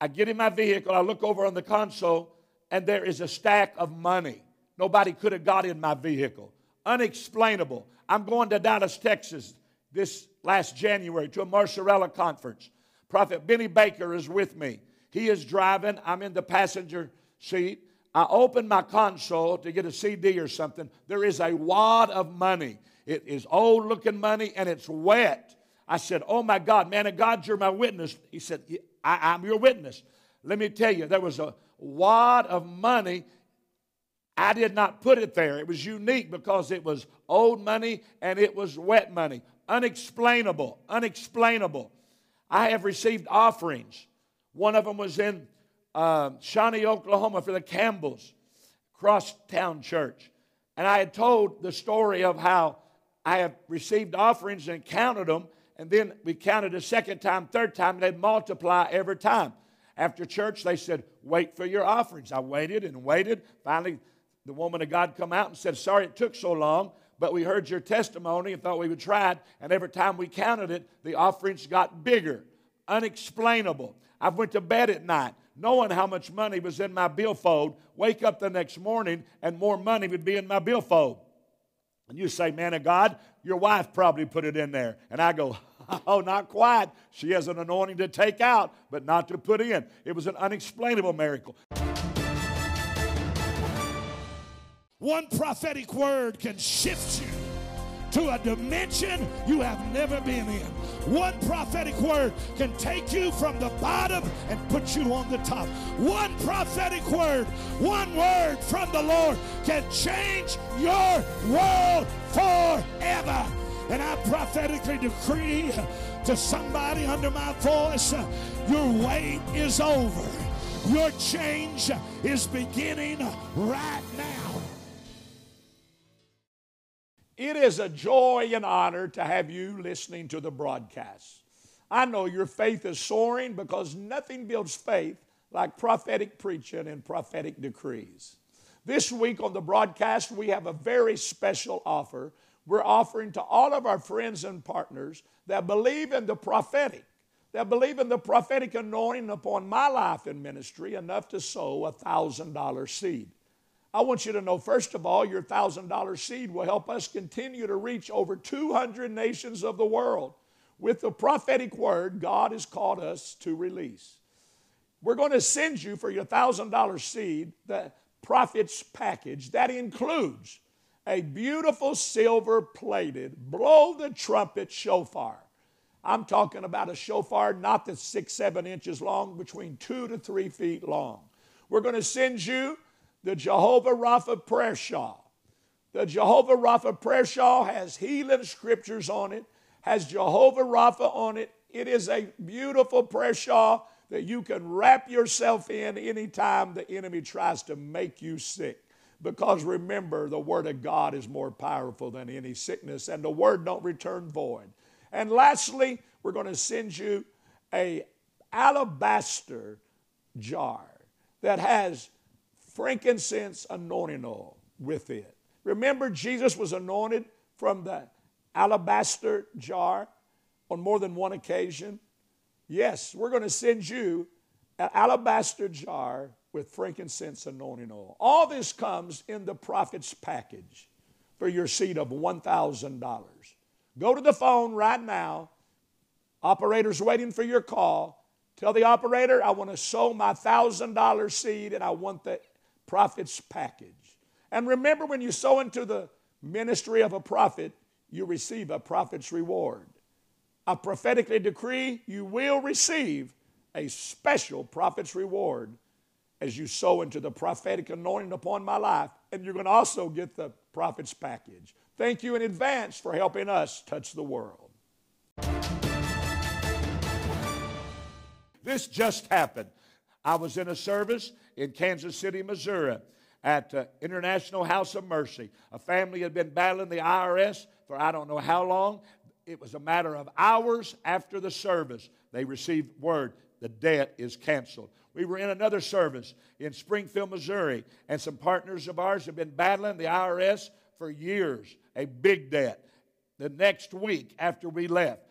I 0.00 0.08
get 0.08 0.28
in 0.28 0.36
my 0.36 0.48
vehicle. 0.48 0.92
I 0.92 1.00
look 1.00 1.22
over 1.22 1.44
on 1.44 1.54
the 1.54 1.62
console, 1.62 2.34
and 2.70 2.86
there 2.86 3.04
is 3.04 3.20
a 3.20 3.28
stack 3.28 3.74
of 3.76 3.96
money. 3.96 4.42
Nobody 4.78 5.12
could 5.12 5.32
have 5.32 5.44
got 5.44 5.66
in 5.66 5.80
my 5.80 5.94
vehicle. 5.94 6.52
Unexplainable. 6.86 7.86
I'm 8.08 8.24
going 8.24 8.48
to 8.50 8.58
Dallas, 8.58 8.96
Texas 8.96 9.54
this 9.92 10.28
last 10.42 10.76
January 10.76 11.28
to 11.30 11.42
a 11.42 11.46
Marsarella 11.46 12.12
conference. 12.12 12.70
Prophet 13.08 13.46
Benny 13.46 13.66
Baker 13.66 14.14
is 14.14 14.28
with 14.28 14.56
me. 14.56 14.80
He 15.10 15.28
is 15.28 15.44
driving. 15.44 15.98
I'm 16.04 16.22
in 16.22 16.32
the 16.32 16.42
passenger 16.42 17.10
seat. 17.40 17.84
I 18.14 18.26
open 18.28 18.68
my 18.68 18.82
console 18.82 19.58
to 19.58 19.72
get 19.72 19.84
a 19.84 19.92
CD 19.92 20.38
or 20.38 20.48
something. 20.48 20.88
There 21.08 21.24
is 21.24 21.40
a 21.40 21.52
wad 21.52 22.10
of 22.10 22.34
money. 22.34 22.78
It 23.10 23.24
is 23.26 23.44
old 23.50 23.86
looking 23.86 24.20
money 24.20 24.52
and 24.54 24.68
it's 24.68 24.88
wet. 24.88 25.56
I 25.88 25.96
said, 25.96 26.22
Oh 26.28 26.44
my 26.44 26.60
God, 26.60 26.88
man 26.88 27.08
of 27.08 27.16
God, 27.16 27.44
you're 27.44 27.56
my 27.56 27.68
witness. 27.68 28.16
He 28.30 28.38
said, 28.38 28.62
I, 29.02 29.34
am 29.34 29.44
your 29.44 29.58
witness. 29.58 30.04
Let 30.44 30.60
me 30.60 30.68
tell 30.68 30.92
you, 30.92 31.06
there 31.06 31.20
was 31.20 31.40
a 31.40 31.56
wad 31.76 32.46
of 32.46 32.66
money. 32.66 33.24
I 34.36 34.52
did 34.52 34.76
not 34.76 35.02
put 35.02 35.18
it 35.18 35.34
there. 35.34 35.58
It 35.58 35.66
was 35.66 35.84
unique 35.84 36.30
because 36.30 36.70
it 36.70 36.84
was 36.84 37.08
old 37.28 37.60
money 37.60 38.04
and 38.22 38.38
it 38.38 38.54
was 38.54 38.78
wet 38.78 39.12
money. 39.12 39.42
Unexplainable, 39.68 40.78
unexplainable. 40.88 41.90
I 42.48 42.68
have 42.68 42.84
received 42.84 43.26
offerings. 43.28 44.06
One 44.52 44.76
of 44.76 44.84
them 44.84 44.98
was 44.98 45.18
in 45.18 45.48
uh, 45.96 46.30
Shawnee, 46.38 46.86
Oklahoma 46.86 47.42
for 47.42 47.50
the 47.50 47.60
Campbells, 47.60 48.32
Crosstown 48.94 49.82
Church. 49.82 50.30
And 50.76 50.86
I 50.86 50.98
had 50.98 51.12
told 51.12 51.60
the 51.60 51.72
story 51.72 52.22
of 52.22 52.38
how 52.38 52.76
I 53.24 53.38
have 53.38 53.54
received 53.68 54.14
offerings 54.14 54.68
and 54.68 54.84
counted 54.84 55.26
them, 55.26 55.48
and 55.76 55.90
then 55.90 56.14
we 56.24 56.34
counted 56.34 56.74
a 56.74 56.80
second 56.80 57.20
time, 57.20 57.46
third 57.46 57.74
time, 57.74 57.96
and 57.96 58.02
they'd 58.02 58.18
multiply 58.18 58.88
every 58.90 59.16
time. 59.16 59.52
After 59.96 60.24
church, 60.24 60.64
they 60.64 60.76
said, 60.76 61.04
Wait 61.22 61.56
for 61.56 61.66
your 61.66 61.84
offerings. 61.84 62.32
I 62.32 62.40
waited 62.40 62.84
and 62.84 63.04
waited. 63.04 63.42
Finally, 63.64 63.98
the 64.46 64.52
woman 64.52 64.80
of 64.80 64.88
God 64.88 65.14
come 65.16 65.32
out 65.32 65.48
and 65.48 65.56
said, 65.56 65.76
Sorry 65.76 66.04
it 66.04 66.16
took 66.16 66.34
so 66.34 66.52
long, 66.52 66.92
but 67.18 67.32
we 67.32 67.42
heard 67.42 67.68
your 67.68 67.80
testimony 67.80 68.54
and 68.54 68.62
thought 68.62 68.78
we 68.78 68.88
would 68.88 69.00
try 69.00 69.32
it. 69.32 69.38
And 69.60 69.72
every 69.72 69.90
time 69.90 70.16
we 70.16 70.26
counted 70.26 70.70
it, 70.70 70.88
the 71.04 71.16
offerings 71.16 71.66
got 71.66 72.02
bigger, 72.02 72.44
unexplainable. 72.88 73.96
I 74.20 74.30
went 74.30 74.52
to 74.52 74.60
bed 74.60 74.90
at 74.90 75.04
night 75.04 75.34
knowing 75.60 75.90
how 75.90 76.06
much 76.06 76.32
money 76.32 76.58
was 76.58 76.80
in 76.80 76.92
my 76.92 77.08
billfold, 77.08 77.76
wake 77.96 78.22
up 78.22 78.38
the 78.38 78.50
next 78.50 78.78
morning 78.78 79.22
and 79.42 79.58
more 79.58 79.76
money 79.76 80.08
would 80.08 80.24
be 80.24 80.36
in 80.36 80.46
my 80.46 80.58
billfold. 80.58 81.18
And 82.10 82.18
you 82.18 82.28
say, 82.28 82.50
Man 82.50 82.74
of 82.74 82.82
God, 82.82 83.16
your 83.44 83.56
wife 83.56 83.92
probably 83.94 84.26
put 84.26 84.44
it 84.44 84.56
in 84.56 84.72
there. 84.72 84.98
And 85.10 85.22
I 85.22 85.32
go, 85.32 85.56
Oh, 86.06 86.20
not 86.20 86.48
quite. 86.48 86.88
She 87.10 87.30
has 87.30 87.48
an 87.48 87.58
anointing 87.58 87.96
to 87.98 88.08
take 88.08 88.40
out, 88.40 88.74
but 88.90 89.04
not 89.04 89.28
to 89.28 89.38
put 89.38 89.60
in. 89.60 89.86
It 90.04 90.14
was 90.14 90.26
an 90.26 90.36
unexplainable 90.36 91.12
miracle. 91.12 91.56
One 94.98 95.26
prophetic 95.28 95.94
word 95.94 96.38
can 96.38 96.58
shift 96.58 97.22
you 97.22 97.39
to 98.12 98.34
a 98.34 98.38
dimension 98.38 99.28
you 99.46 99.60
have 99.60 99.92
never 99.92 100.20
been 100.20 100.48
in. 100.48 100.66
One 101.12 101.38
prophetic 101.46 101.98
word 102.00 102.32
can 102.56 102.76
take 102.76 103.12
you 103.12 103.30
from 103.32 103.58
the 103.58 103.68
bottom 103.80 104.28
and 104.48 104.68
put 104.68 104.96
you 104.96 105.12
on 105.14 105.30
the 105.30 105.38
top. 105.38 105.68
One 105.98 106.36
prophetic 106.38 107.06
word, 107.10 107.46
one 107.78 108.14
word 108.16 108.58
from 108.58 108.90
the 108.92 109.02
Lord 109.02 109.38
can 109.64 109.88
change 109.90 110.58
your 110.78 111.24
world 111.48 112.06
forever. 112.32 113.46
And 113.90 114.00
I 114.00 114.16
prophetically 114.28 114.98
decree 114.98 115.72
to 116.24 116.36
somebody 116.36 117.06
under 117.06 117.30
my 117.30 117.52
voice 117.54 118.14
your 118.68 118.92
wait 118.92 119.40
is 119.54 119.80
over. 119.80 120.28
Your 120.88 121.10
change 121.12 121.90
is 122.22 122.46
beginning 122.46 123.18
right 123.56 124.02
now. 124.16 124.49
It 127.40 127.56
is 127.56 127.78
a 127.78 127.88
joy 127.88 128.50
and 128.52 128.66
honor 128.66 129.08
to 129.08 129.24
have 129.24 129.48
you 129.48 129.80
listening 129.80 130.28
to 130.28 130.42
the 130.42 130.50
broadcast. 130.50 131.40
I 131.90 132.04
know 132.04 132.26
your 132.26 132.44
faith 132.44 132.84
is 132.84 133.00
soaring 133.00 133.54
because 133.54 133.94
nothing 133.94 134.44
builds 134.44 134.76
faith 134.76 135.16
like 135.50 135.78
prophetic 135.78 136.38
preaching 136.38 136.86
and 136.86 137.02
prophetic 137.02 137.58
decrees. 137.58 138.36
This 138.84 139.10
week 139.10 139.42
on 139.42 139.54
the 139.54 139.62
broadcast, 139.62 140.30
we 140.30 140.48
have 140.48 140.66
a 140.66 140.74
very 140.74 141.16
special 141.16 141.82
offer 141.86 142.34
we're 142.66 142.84
offering 142.84 143.32
to 143.32 143.40
all 143.40 143.72
of 143.72 143.86
our 143.86 143.98
friends 143.98 144.44
and 144.44 144.62
partners 144.62 145.22
that 145.46 145.66
believe 145.66 146.12
in 146.12 146.26
the 146.26 146.36
prophetic, 146.36 147.06
that 147.52 147.70
believe 147.70 147.98
in 147.98 148.10
the 148.10 148.18
prophetic 148.18 148.74
anointing 148.74 149.30
upon 149.30 149.66
my 149.66 149.88
life 149.88 150.26
and 150.26 150.42
ministry 150.42 150.94
enough 150.94 151.26
to 151.28 151.40
sow 151.40 151.86
a 151.86 151.92
$1,000 151.94 152.90
seed. 152.90 153.30
I 153.92 154.02
want 154.02 154.24
you 154.24 154.32
to 154.32 154.40
know, 154.40 154.58
first 154.58 154.94
of 154.94 155.04
all, 155.04 155.24
your 155.24 155.42
$1,000 155.42 156.18
seed 156.18 156.50
will 156.52 156.64
help 156.64 156.88
us 156.88 157.08
continue 157.08 157.66
to 157.66 157.74
reach 157.74 158.10
over 158.10 158.36
200 158.36 159.10
nations 159.10 159.64
of 159.64 159.76
the 159.76 159.84
world 159.84 160.34
with 160.78 161.00
the 161.00 161.10
prophetic 161.10 161.76
word 161.76 162.20
God 162.20 162.52
has 162.52 162.66
called 162.66 163.00
us 163.00 163.34
to 163.40 163.54
release. 163.54 164.14
We're 165.02 165.16
going 165.16 165.32
to 165.32 165.40
send 165.40 165.82
you 165.82 165.96
for 165.96 166.10
your 166.10 166.24
$1,000 166.24 167.00
seed 167.00 167.52
the 167.66 167.90
prophet's 168.22 168.82
package 168.82 169.50
that 169.50 169.70
includes 169.70 170.60
a 171.06 171.22
beautiful 171.22 171.94
silver 171.94 172.62
plated 172.62 173.50
blow 173.50 173.94
the 173.94 174.10
trumpet 174.10 174.70
shofar. 174.70 175.38
I'm 176.04 176.24
talking 176.24 176.64
about 176.64 176.90
a 176.90 176.94
shofar 176.94 177.52
not 177.54 177.86
that's 177.86 178.02
six, 178.02 178.32
seven 178.32 178.66
inches 178.66 179.02
long, 179.02 179.36
between 179.36 179.76
two 179.78 180.08
to 180.08 180.18
three 180.18 180.48
feet 180.48 180.86
long. 180.86 181.20
We're 181.68 181.80
going 181.80 181.94
to 181.94 182.02
send 182.02 182.44
you 182.44 182.78
the 183.24 183.36
Jehovah 183.36 183.90
Rapha 183.90 184.44
prayer 184.44 184.74
shawl. 184.74 185.32
The 185.92 186.06
Jehovah 186.06 186.56
Rapha 186.56 187.00
prayer 187.00 187.24
shawl 187.24 187.64
has 187.64 187.96
healing 187.96 188.44
scriptures 188.44 189.10
on 189.10 189.32
it, 189.32 189.44
has 189.82 190.06
Jehovah 190.06 190.62
Rapha 190.62 191.14
on 191.14 191.36
it. 191.36 191.50
It 191.70 191.88
is 191.88 192.08
a 192.08 192.28
beautiful 192.44 193.02
prayer 193.02 193.34
shawl 193.34 193.90
that 194.10 194.22
you 194.22 194.42
can 194.42 194.68
wrap 194.68 195.08
yourself 195.08 195.70
in 195.70 195.96
anytime 195.96 196.74
the 196.74 196.88
enemy 196.90 197.20
tries 197.20 197.62
to 197.64 197.76
make 197.76 198.20
you 198.22 198.38
sick. 198.38 198.82
Because 199.22 199.62
remember, 199.64 200.28
the 200.28 200.38
Word 200.38 200.66
of 200.66 200.82
God 200.82 201.14
is 201.14 201.28
more 201.28 201.50
powerful 201.50 202.10
than 202.10 202.30
any 202.30 202.54
sickness, 202.54 203.08
and 203.08 203.22
the 203.22 203.30
Word 203.30 203.64
don't 203.64 203.84
return 203.84 204.28
void. 204.28 204.70
And 205.12 205.30
lastly, 205.30 206.00
we're 206.22 206.32
going 206.32 206.46
to 206.46 206.54
send 206.54 206.96
you 206.96 207.24
a 207.72 208.04
alabaster 208.52 209.78
jar 210.38 210.86
that 211.42 211.58
has 211.58 212.08
frankincense 212.80 213.66
anointing 213.68 214.24
oil 214.24 214.56
with 214.78 215.10
it. 215.10 215.36
Remember, 215.64 216.08
Jesus 216.08 216.56
was 216.56 216.72
anointed 216.72 217.26
from 217.56 217.84
the 217.84 218.04
alabaster 218.54 219.48
jar 219.58 220.08
on 220.70 220.80
more 220.80 220.98
than 220.98 221.14
one 221.14 221.32
occasion? 221.32 222.00
Yes, 222.68 223.14
we're 223.14 223.28
going 223.28 223.42
to 223.42 223.50
send 223.50 223.86
you 223.86 224.26
an 224.78 224.88
alabaster 224.94 225.68
jar 225.68 226.30
with 226.54 226.70
frankincense 226.70 227.44
anointing 227.44 227.92
oil. 227.92 228.16
All 228.18 228.46
this 228.46 228.72
comes 228.72 229.24
in 229.28 229.44
the 229.44 229.54
prophet's 229.54 230.14
package 230.14 230.88
for 231.38 231.48
your 231.48 231.66
seed 231.66 231.98
of 231.98 232.08
$1,000. 232.08 233.24
Go 233.98 234.14
to 234.14 234.22
the 234.22 234.32
phone 234.32 234.72
right 234.72 235.02
now. 235.02 235.50
Operator's 236.42 237.02
waiting 237.02 237.30
for 237.30 237.42
your 237.42 237.60
call. 237.60 238.24
Tell 238.56 238.72
the 238.72 238.84
operator, 238.84 239.44
I 239.44 239.50
want 239.50 239.70
to 239.70 239.76
sow 239.76 240.14
my 240.14 240.32
$1,000 240.32 241.30
seed 241.30 241.74
and 241.74 241.84
I 241.84 241.90
want 241.90 242.24
the 242.24 242.40
prophet's 242.90 243.40
package. 243.40 244.18
And 244.50 244.66
remember, 244.66 245.06
when 245.06 245.20
you 245.20 245.30
sow 245.30 245.60
into 245.60 245.84
the 245.84 246.08
ministry 246.42 247.02
of 247.02 247.12
a 247.12 247.20
prophet, 247.20 247.70
you 248.10 248.24
receive 248.24 248.68
a 248.68 248.80
prophet's 248.80 249.30
reward. 249.30 249.86
I 250.66 250.74
prophetically 250.74 251.38
decree 251.38 252.02
you 252.06 252.24
will 252.24 252.60
receive 252.60 253.32
a 253.76 253.86
special 253.86 254.64
prophet's 254.64 255.14
reward 255.14 255.72
as 256.40 256.58
you 256.58 256.66
sow 256.66 257.02
into 257.02 257.20
the 257.20 257.30
prophetic 257.30 257.90
anointing 257.90 258.32
upon 258.32 258.64
my 258.64 258.76
life, 258.76 259.10
and 259.30 259.44
you're 259.44 259.54
going 259.54 259.66
to 259.66 259.70
also 259.70 260.08
get 260.08 260.34
the 260.34 260.50
prophet's 260.72 261.14
package. 261.14 261.76
Thank 261.96 262.24
you 262.24 262.34
in 262.34 262.42
advance 262.42 262.98
for 262.98 263.12
helping 263.12 263.48
us 263.48 263.84
touch 263.86 264.14
the 264.14 264.24
world. 264.24 264.70
This 268.64 268.88
just 268.88 269.28
happened. 269.28 269.68
I 270.24 270.36
was 270.36 270.56
in 270.56 270.68
a 270.68 270.76
service 270.76 271.32
in 271.56 271.72
Kansas 271.72 272.16
City, 272.16 272.42
Missouri 272.42 272.98
at 273.42 273.72
uh, 273.74 273.84
International 274.00 274.64
House 274.64 274.94
of 274.94 275.04
Mercy. 275.04 275.50
A 275.72 275.78
family 275.78 276.20
had 276.20 276.34
been 276.34 276.50
battling 276.50 276.88
the 276.88 276.98
IRS 276.98 277.66
for 277.86 278.00
I 278.00 278.12
don't 278.12 278.28
know 278.28 278.38
how 278.38 278.62
long. 278.62 279.00
It 279.46 279.60
was 279.60 279.74
a 279.74 279.80
matter 279.80 280.14
of 280.14 280.28
hours 280.38 280.94
after 281.04 281.40
the 281.40 281.50
service. 281.50 282.08
They 282.32 282.44
received 282.44 283.00
word 283.00 283.32
the 283.60 283.68
debt 283.68 284.14
is 284.16 284.36
canceled. 284.36 284.90
We 285.14 285.24
were 285.24 285.38
in 285.38 285.50
another 285.50 285.80
service 285.80 286.34
in 286.58 286.72
Springfield, 286.72 287.30
Missouri, 287.30 287.84
and 288.08 288.20
some 288.20 288.36
partners 288.36 288.88
of 288.88 288.98
ours 288.98 289.26
have 289.26 289.36
been 289.36 289.50
battling 289.50 289.96
the 289.96 290.04
IRS 290.04 290.70
for 290.98 291.10
years, 291.10 291.76
a 291.96 292.06
big 292.06 292.50
debt. 292.50 292.86
The 293.38 293.48
next 293.48 293.92
week 293.92 294.34
after 294.38 294.68
we 294.68 294.86
left, 294.86 295.22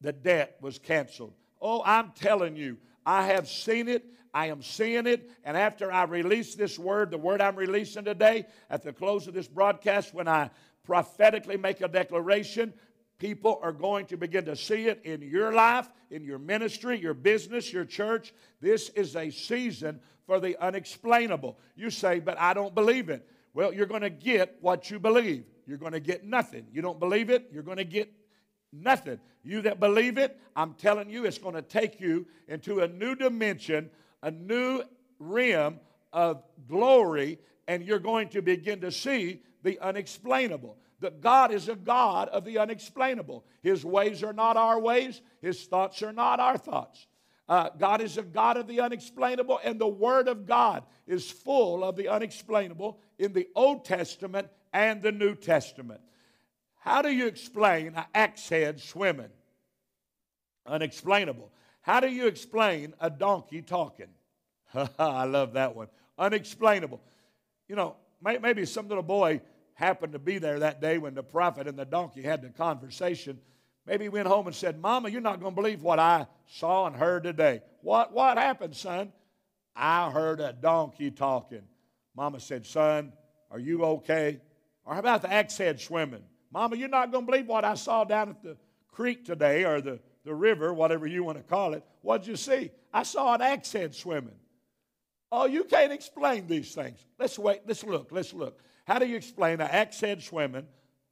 the 0.00 0.12
debt 0.12 0.56
was 0.60 0.78
canceled. 0.78 1.34
Oh, 1.60 1.82
I'm 1.84 2.12
telling 2.12 2.56
you, 2.56 2.78
I 3.04 3.26
have 3.26 3.48
seen 3.48 3.88
it. 3.88 4.04
I 4.36 4.48
am 4.48 4.60
seeing 4.60 5.06
it. 5.06 5.30
And 5.44 5.56
after 5.56 5.90
I 5.90 6.04
release 6.04 6.54
this 6.54 6.78
word, 6.78 7.10
the 7.10 7.16
word 7.16 7.40
I'm 7.40 7.56
releasing 7.56 8.04
today, 8.04 8.44
at 8.68 8.82
the 8.82 8.92
close 8.92 9.26
of 9.26 9.32
this 9.32 9.48
broadcast, 9.48 10.12
when 10.12 10.28
I 10.28 10.50
prophetically 10.84 11.56
make 11.56 11.80
a 11.80 11.88
declaration, 11.88 12.74
people 13.18 13.58
are 13.62 13.72
going 13.72 14.04
to 14.06 14.18
begin 14.18 14.44
to 14.44 14.54
see 14.54 14.88
it 14.88 15.00
in 15.04 15.22
your 15.22 15.54
life, 15.54 15.88
in 16.10 16.22
your 16.22 16.38
ministry, 16.38 17.00
your 17.00 17.14
business, 17.14 17.72
your 17.72 17.86
church. 17.86 18.34
This 18.60 18.90
is 18.90 19.16
a 19.16 19.30
season 19.30 20.00
for 20.26 20.38
the 20.38 20.54
unexplainable. 20.58 21.58
You 21.74 21.88
say, 21.88 22.20
but 22.20 22.38
I 22.38 22.52
don't 22.52 22.74
believe 22.74 23.08
it. 23.08 23.26
Well, 23.54 23.72
you're 23.72 23.86
going 23.86 24.02
to 24.02 24.10
get 24.10 24.58
what 24.60 24.90
you 24.90 24.98
believe. 24.98 25.46
You're 25.66 25.78
going 25.78 25.92
to 25.92 26.00
get 26.00 26.26
nothing. 26.26 26.66
You 26.74 26.82
don't 26.82 27.00
believe 27.00 27.30
it, 27.30 27.48
you're 27.50 27.62
going 27.62 27.78
to 27.78 27.84
get 27.84 28.12
nothing. 28.70 29.18
You 29.42 29.62
that 29.62 29.80
believe 29.80 30.18
it, 30.18 30.38
I'm 30.54 30.74
telling 30.74 31.08
you, 31.08 31.24
it's 31.24 31.38
going 31.38 31.54
to 31.54 31.62
take 31.62 32.00
you 32.00 32.26
into 32.48 32.80
a 32.80 32.88
new 32.88 33.14
dimension, 33.14 33.88
a 34.22 34.30
new 34.30 34.82
rim 35.18 35.80
of 36.12 36.42
glory, 36.68 37.38
and 37.68 37.84
you're 37.84 37.98
going 37.98 38.28
to 38.30 38.42
begin 38.42 38.80
to 38.80 38.90
see 38.90 39.42
the 39.62 39.78
unexplainable 39.80 40.76
that 41.00 41.20
God 41.20 41.52
is 41.52 41.68
a 41.68 41.76
God 41.76 42.28
of 42.28 42.44
the 42.44 42.58
unexplainable. 42.58 43.44
His 43.62 43.84
ways 43.84 44.22
are 44.22 44.32
not 44.32 44.56
our 44.56 44.80
ways, 44.80 45.20
His 45.42 45.64
thoughts 45.64 46.02
are 46.02 46.12
not 46.12 46.40
our 46.40 46.56
thoughts. 46.56 47.06
Uh, 47.48 47.68
God 47.78 48.00
is 48.00 48.18
a 48.18 48.22
God 48.22 48.56
of 48.56 48.66
the 48.66 48.80
unexplainable, 48.80 49.60
and 49.62 49.78
the 49.78 49.86
Word 49.86 50.26
of 50.26 50.46
God 50.46 50.82
is 51.06 51.30
full 51.30 51.84
of 51.84 51.96
the 51.96 52.08
unexplainable 52.08 52.98
in 53.18 53.32
the 53.32 53.48
Old 53.54 53.84
Testament 53.84 54.48
and 54.72 55.02
the 55.02 55.12
New 55.12 55.34
Testament. 55.34 56.00
How 56.80 57.02
do 57.02 57.10
you 57.10 57.26
explain 57.26 57.88
an 57.88 58.04
axe 58.14 58.48
head 58.48 58.80
swimming? 58.80 59.30
Unexplainable. 60.66 61.50
How 61.86 62.00
do 62.00 62.08
you 62.08 62.26
explain 62.26 62.94
a 63.00 63.08
donkey 63.08 63.62
talking? 63.62 64.08
I 64.98 65.22
love 65.22 65.52
that 65.52 65.76
one. 65.76 65.86
Unexplainable. 66.18 67.00
You 67.68 67.76
know, 67.76 67.94
maybe 68.20 68.66
some 68.66 68.88
little 68.88 69.04
boy 69.04 69.40
happened 69.74 70.14
to 70.14 70.18
be 70.18 70.38
there 70.38 70.58
that 70.58 70.80
day 70.80 70.98
when 70.98 71.14
the 71.14 71.22
prophet 71.22 71.68
and 71.68 71.78
the 71.78 71.84
donkey 71.84 72.22
had 72.22 72.42
the 72.42 72.48
conversation. 72.48 73.38
Maybe 73.86 74.06
he 74.06 74.08
went 74.08 74.26
home 74.26 74.48
and 74.48 74.56
said, 74.56 74.80
Mama, 74.80 75.10
you're 75.10 75.20
not 75.20 75.38
going 75.38 75.52
to 75.52 75.54
believe 75.54 75.80
what 75.80 76.00
I 76.00 76.26
saw 76.48 76.88
and 76.88 76.96
heard 76.96 77.22
today. 77.22 77.62
What, 77.82 78.12
what 78.12 78.36
happened, 78.36 78.74
son? 78.74 79.12
I 79.76 80.10
heard 80.10 80.40
a 80.40 80.52
donkey 80.52 81.12
talking. 81.12 81.62
Mama 82.16 82.40
said, 82.40 82.66
Son, 82.66 83.12
are 83.48 83.60
you 83.60 83.84
okay? 83.84 84.40
Or 84.84 84.94
how 84.94 84.98
about 84.98 85.22
the 85.22 85.32
axe 85.32 85.56
head 85.56 85.80
swimming? 85.80 86.24
Mama, 86.52 86.74
you're 86.74 86.88
not 86.88 87.12
going 87.12 87.26
to 87.26 87.30
believe 87.30 87.46
what 87.46 87.64
I 87.64 87.74
saw 87.74 88.02
down 88.02 88.30
at 88.30 88.42
the 88.42 88.56
creek 88.90 89.24
today 89.24 89.64
or 89.64 89.80
the, 89.80 90.00
the 90.26 90.34
river, 90.34 90.74
whatever 90.74 91.06
you 91.06 91.24
want 91.24 91.38
to 91.38 91.44
call 91.44 91.72
it. 91.72 91.82
What'd 92.02 92.26
you 92.26 92.36
see? 92.36 92.70
I 92.92 93.04
saw 93.04 93.34
an 93.34 93.40
axe 93.40 93.72
head 93.72 93.94
swimming. 93.94 94.34
Oh, 95.32 95.46
you 95.46 95.64
can't 95.64 95.92
explain 95.92 96.46
these 96.46 96.74
things. 96.74 96.98
Let's 97.18 97.38
wait. 97.38 97.60
Let's 97.66 97.84
look. 97.84 98.08
Let's 98.10 98.34
look. 98.34 98.60
How 98.86 98.98
do 98.98 99.06
you 99.06 99.16
explain 99.16 99.60
an 99.60 99.68
axe 99.70 100.00
head 100.00 100.22
swimming, 100.22 100.66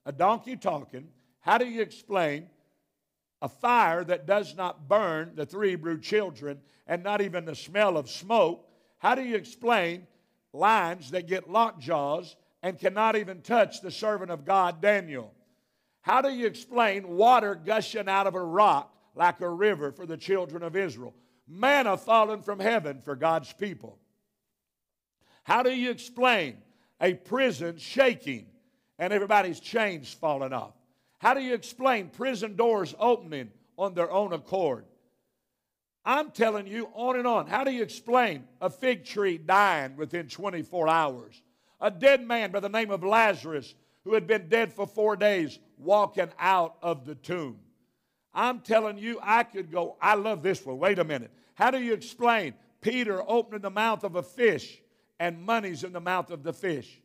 a 0.04 0.12
donkey 0.12 0.56
talking? 0.56 1.08
How 1.40 1.58
do 1.58 1.66
you 1.66 1.80
explain 1.80 2.48
a 3.40 3.48
fire 3.48 4.04
that 4.04 4.26
does 4.26 4.56
not 4.56 4.88
burn 4.88 5.32
the 5.34 5.46
three 5.46 5.70
Hebrew 5.70 5.98
children 5.98 6.60
and 6.86 7.02
not 7.02 7.20
even 7.20 7.44
the 7.44 7.54
smell 7.54 7.96
of 7.96 8.10
smoke? 8.10 8.68
How 8.98 9.14
do 9.14 9.22
you 9.22 9.36
explain 9.36 10.06
lions 10.52 11.10
that 11.10 11.26
get 11.26 11.50
lockjaws 11.50 12.36
and 12.62 12.78
cannot 12.78 13.16
even 13.16 13.42
touch 13.42 13.80
the 13.80 13.90
servant 13.90 14.30
of 14.30 14.44
God, 14.44 14.80
Daniel? 14.80 15.32
How 16.02 16.22
do 16.22 16.30
you 16.30 16.46
explain 16.46 17.16
water 17.16 17.54
gushing 17.54 18.08
out 18.08 18.26
of 18.26 18.34
a 18.34 18.42
rock 18.42 18.93
like 19.14 19.40
a 19.40 19.48
river 19.48 19.92
for 19.92 20.06
the 20.06 20.16
children 20.16 20.62
of 20.62 20.76
Israel? 20.76 21.14
Manna 21.46 21.96
fallen 21.96 22.42
from 22.42 22.58
heaven 22.58 23.00
for 23.02 23.16
God's 23.16 23.52
people. 23.52 23.98
How 25.42 25.62
do 25.62 25.70
you 25.70 25.90
explain 25.90 26.56
a 27.00 27.14
prison 27.14 27.76
shaking 27.76 28.46
and 28.98 29.12
everybody's 29.12 29.60
chains 29.60 30.12
falling 30.12 30.52
off? 30.52 30.74
How 31.18 31.34
do 31.34 31.40
you 31.40 31.54
explain 31.54 32.08
prison 32.08 32.56
doors 32.56 32.94
opening 32.98 33.50
on 33.76 33.94
their 33.94 34.10
own 34.10 34.32
accord? 34.32 34.84
I'm 36.04 36.30
telling 36.30 36.66
you 36.66 36.88
on 36.94 37.16
and 37.16 37.26
on. 37.26 37.46
How 37.46 37.64
do 37.64 37.70
you 37.70 37.82
explain 37.82 38.44
a 38.60 38.68
fig 38.68 39.04
tree 39.04 39.38
dying 39.38 39.96
within 39.96 40.28
24 40.28 40.88
hours? 40.88 41.42
A 41.80 41.90
dead 41.90 42.26
man 42.26 42.50
by 42.50 42.60
the 42.60 42.68
name 42.68 42.90
of 42.90 43.02
Lazarus 43.02 43.74
who 44.04 44.14
had 44.14 44.26
been 44.26 44.48
dead 44.48 44.72
for 44.72 44.86
four 44.86 45.16
days 45.16 45.58
walking 45.78 46.28
out 46.38 46.76
of 46.82 47.06
the 47.06 47.14
tomb. 47.14 47.58
I'm 48.34 48.60
telling 48.60 48.98
you, 48.98 49.18
I 49.22 49.44
could 49.44 49.70
go. 49.70 49.96
I 50.00 50.14
love 50.14 50.42
this 50.42 50.64
one. 50.66 50.78
Wait 50.78 50.98
a 50.98 51.04
minute. 51.04 51.30
How 51.54 51.70
do 51.70 51.80
you 51.80 51.92
explain 51.92 52.54
Peter 52.80 53.22
opening 53.26 53.62
the 53.62 53.70
mouth 53.70 54.04
of 54.04 54.16
a 54.16 54.22
fish 54.22 54.82
and 55.18 55.42
money's 55.42 55.84
in 55.84 55.92
the 55.92 56.00
mouth 56.00 56.30
of 56.30 56.42
the 56.42 56.52
fish. 56.52 57.00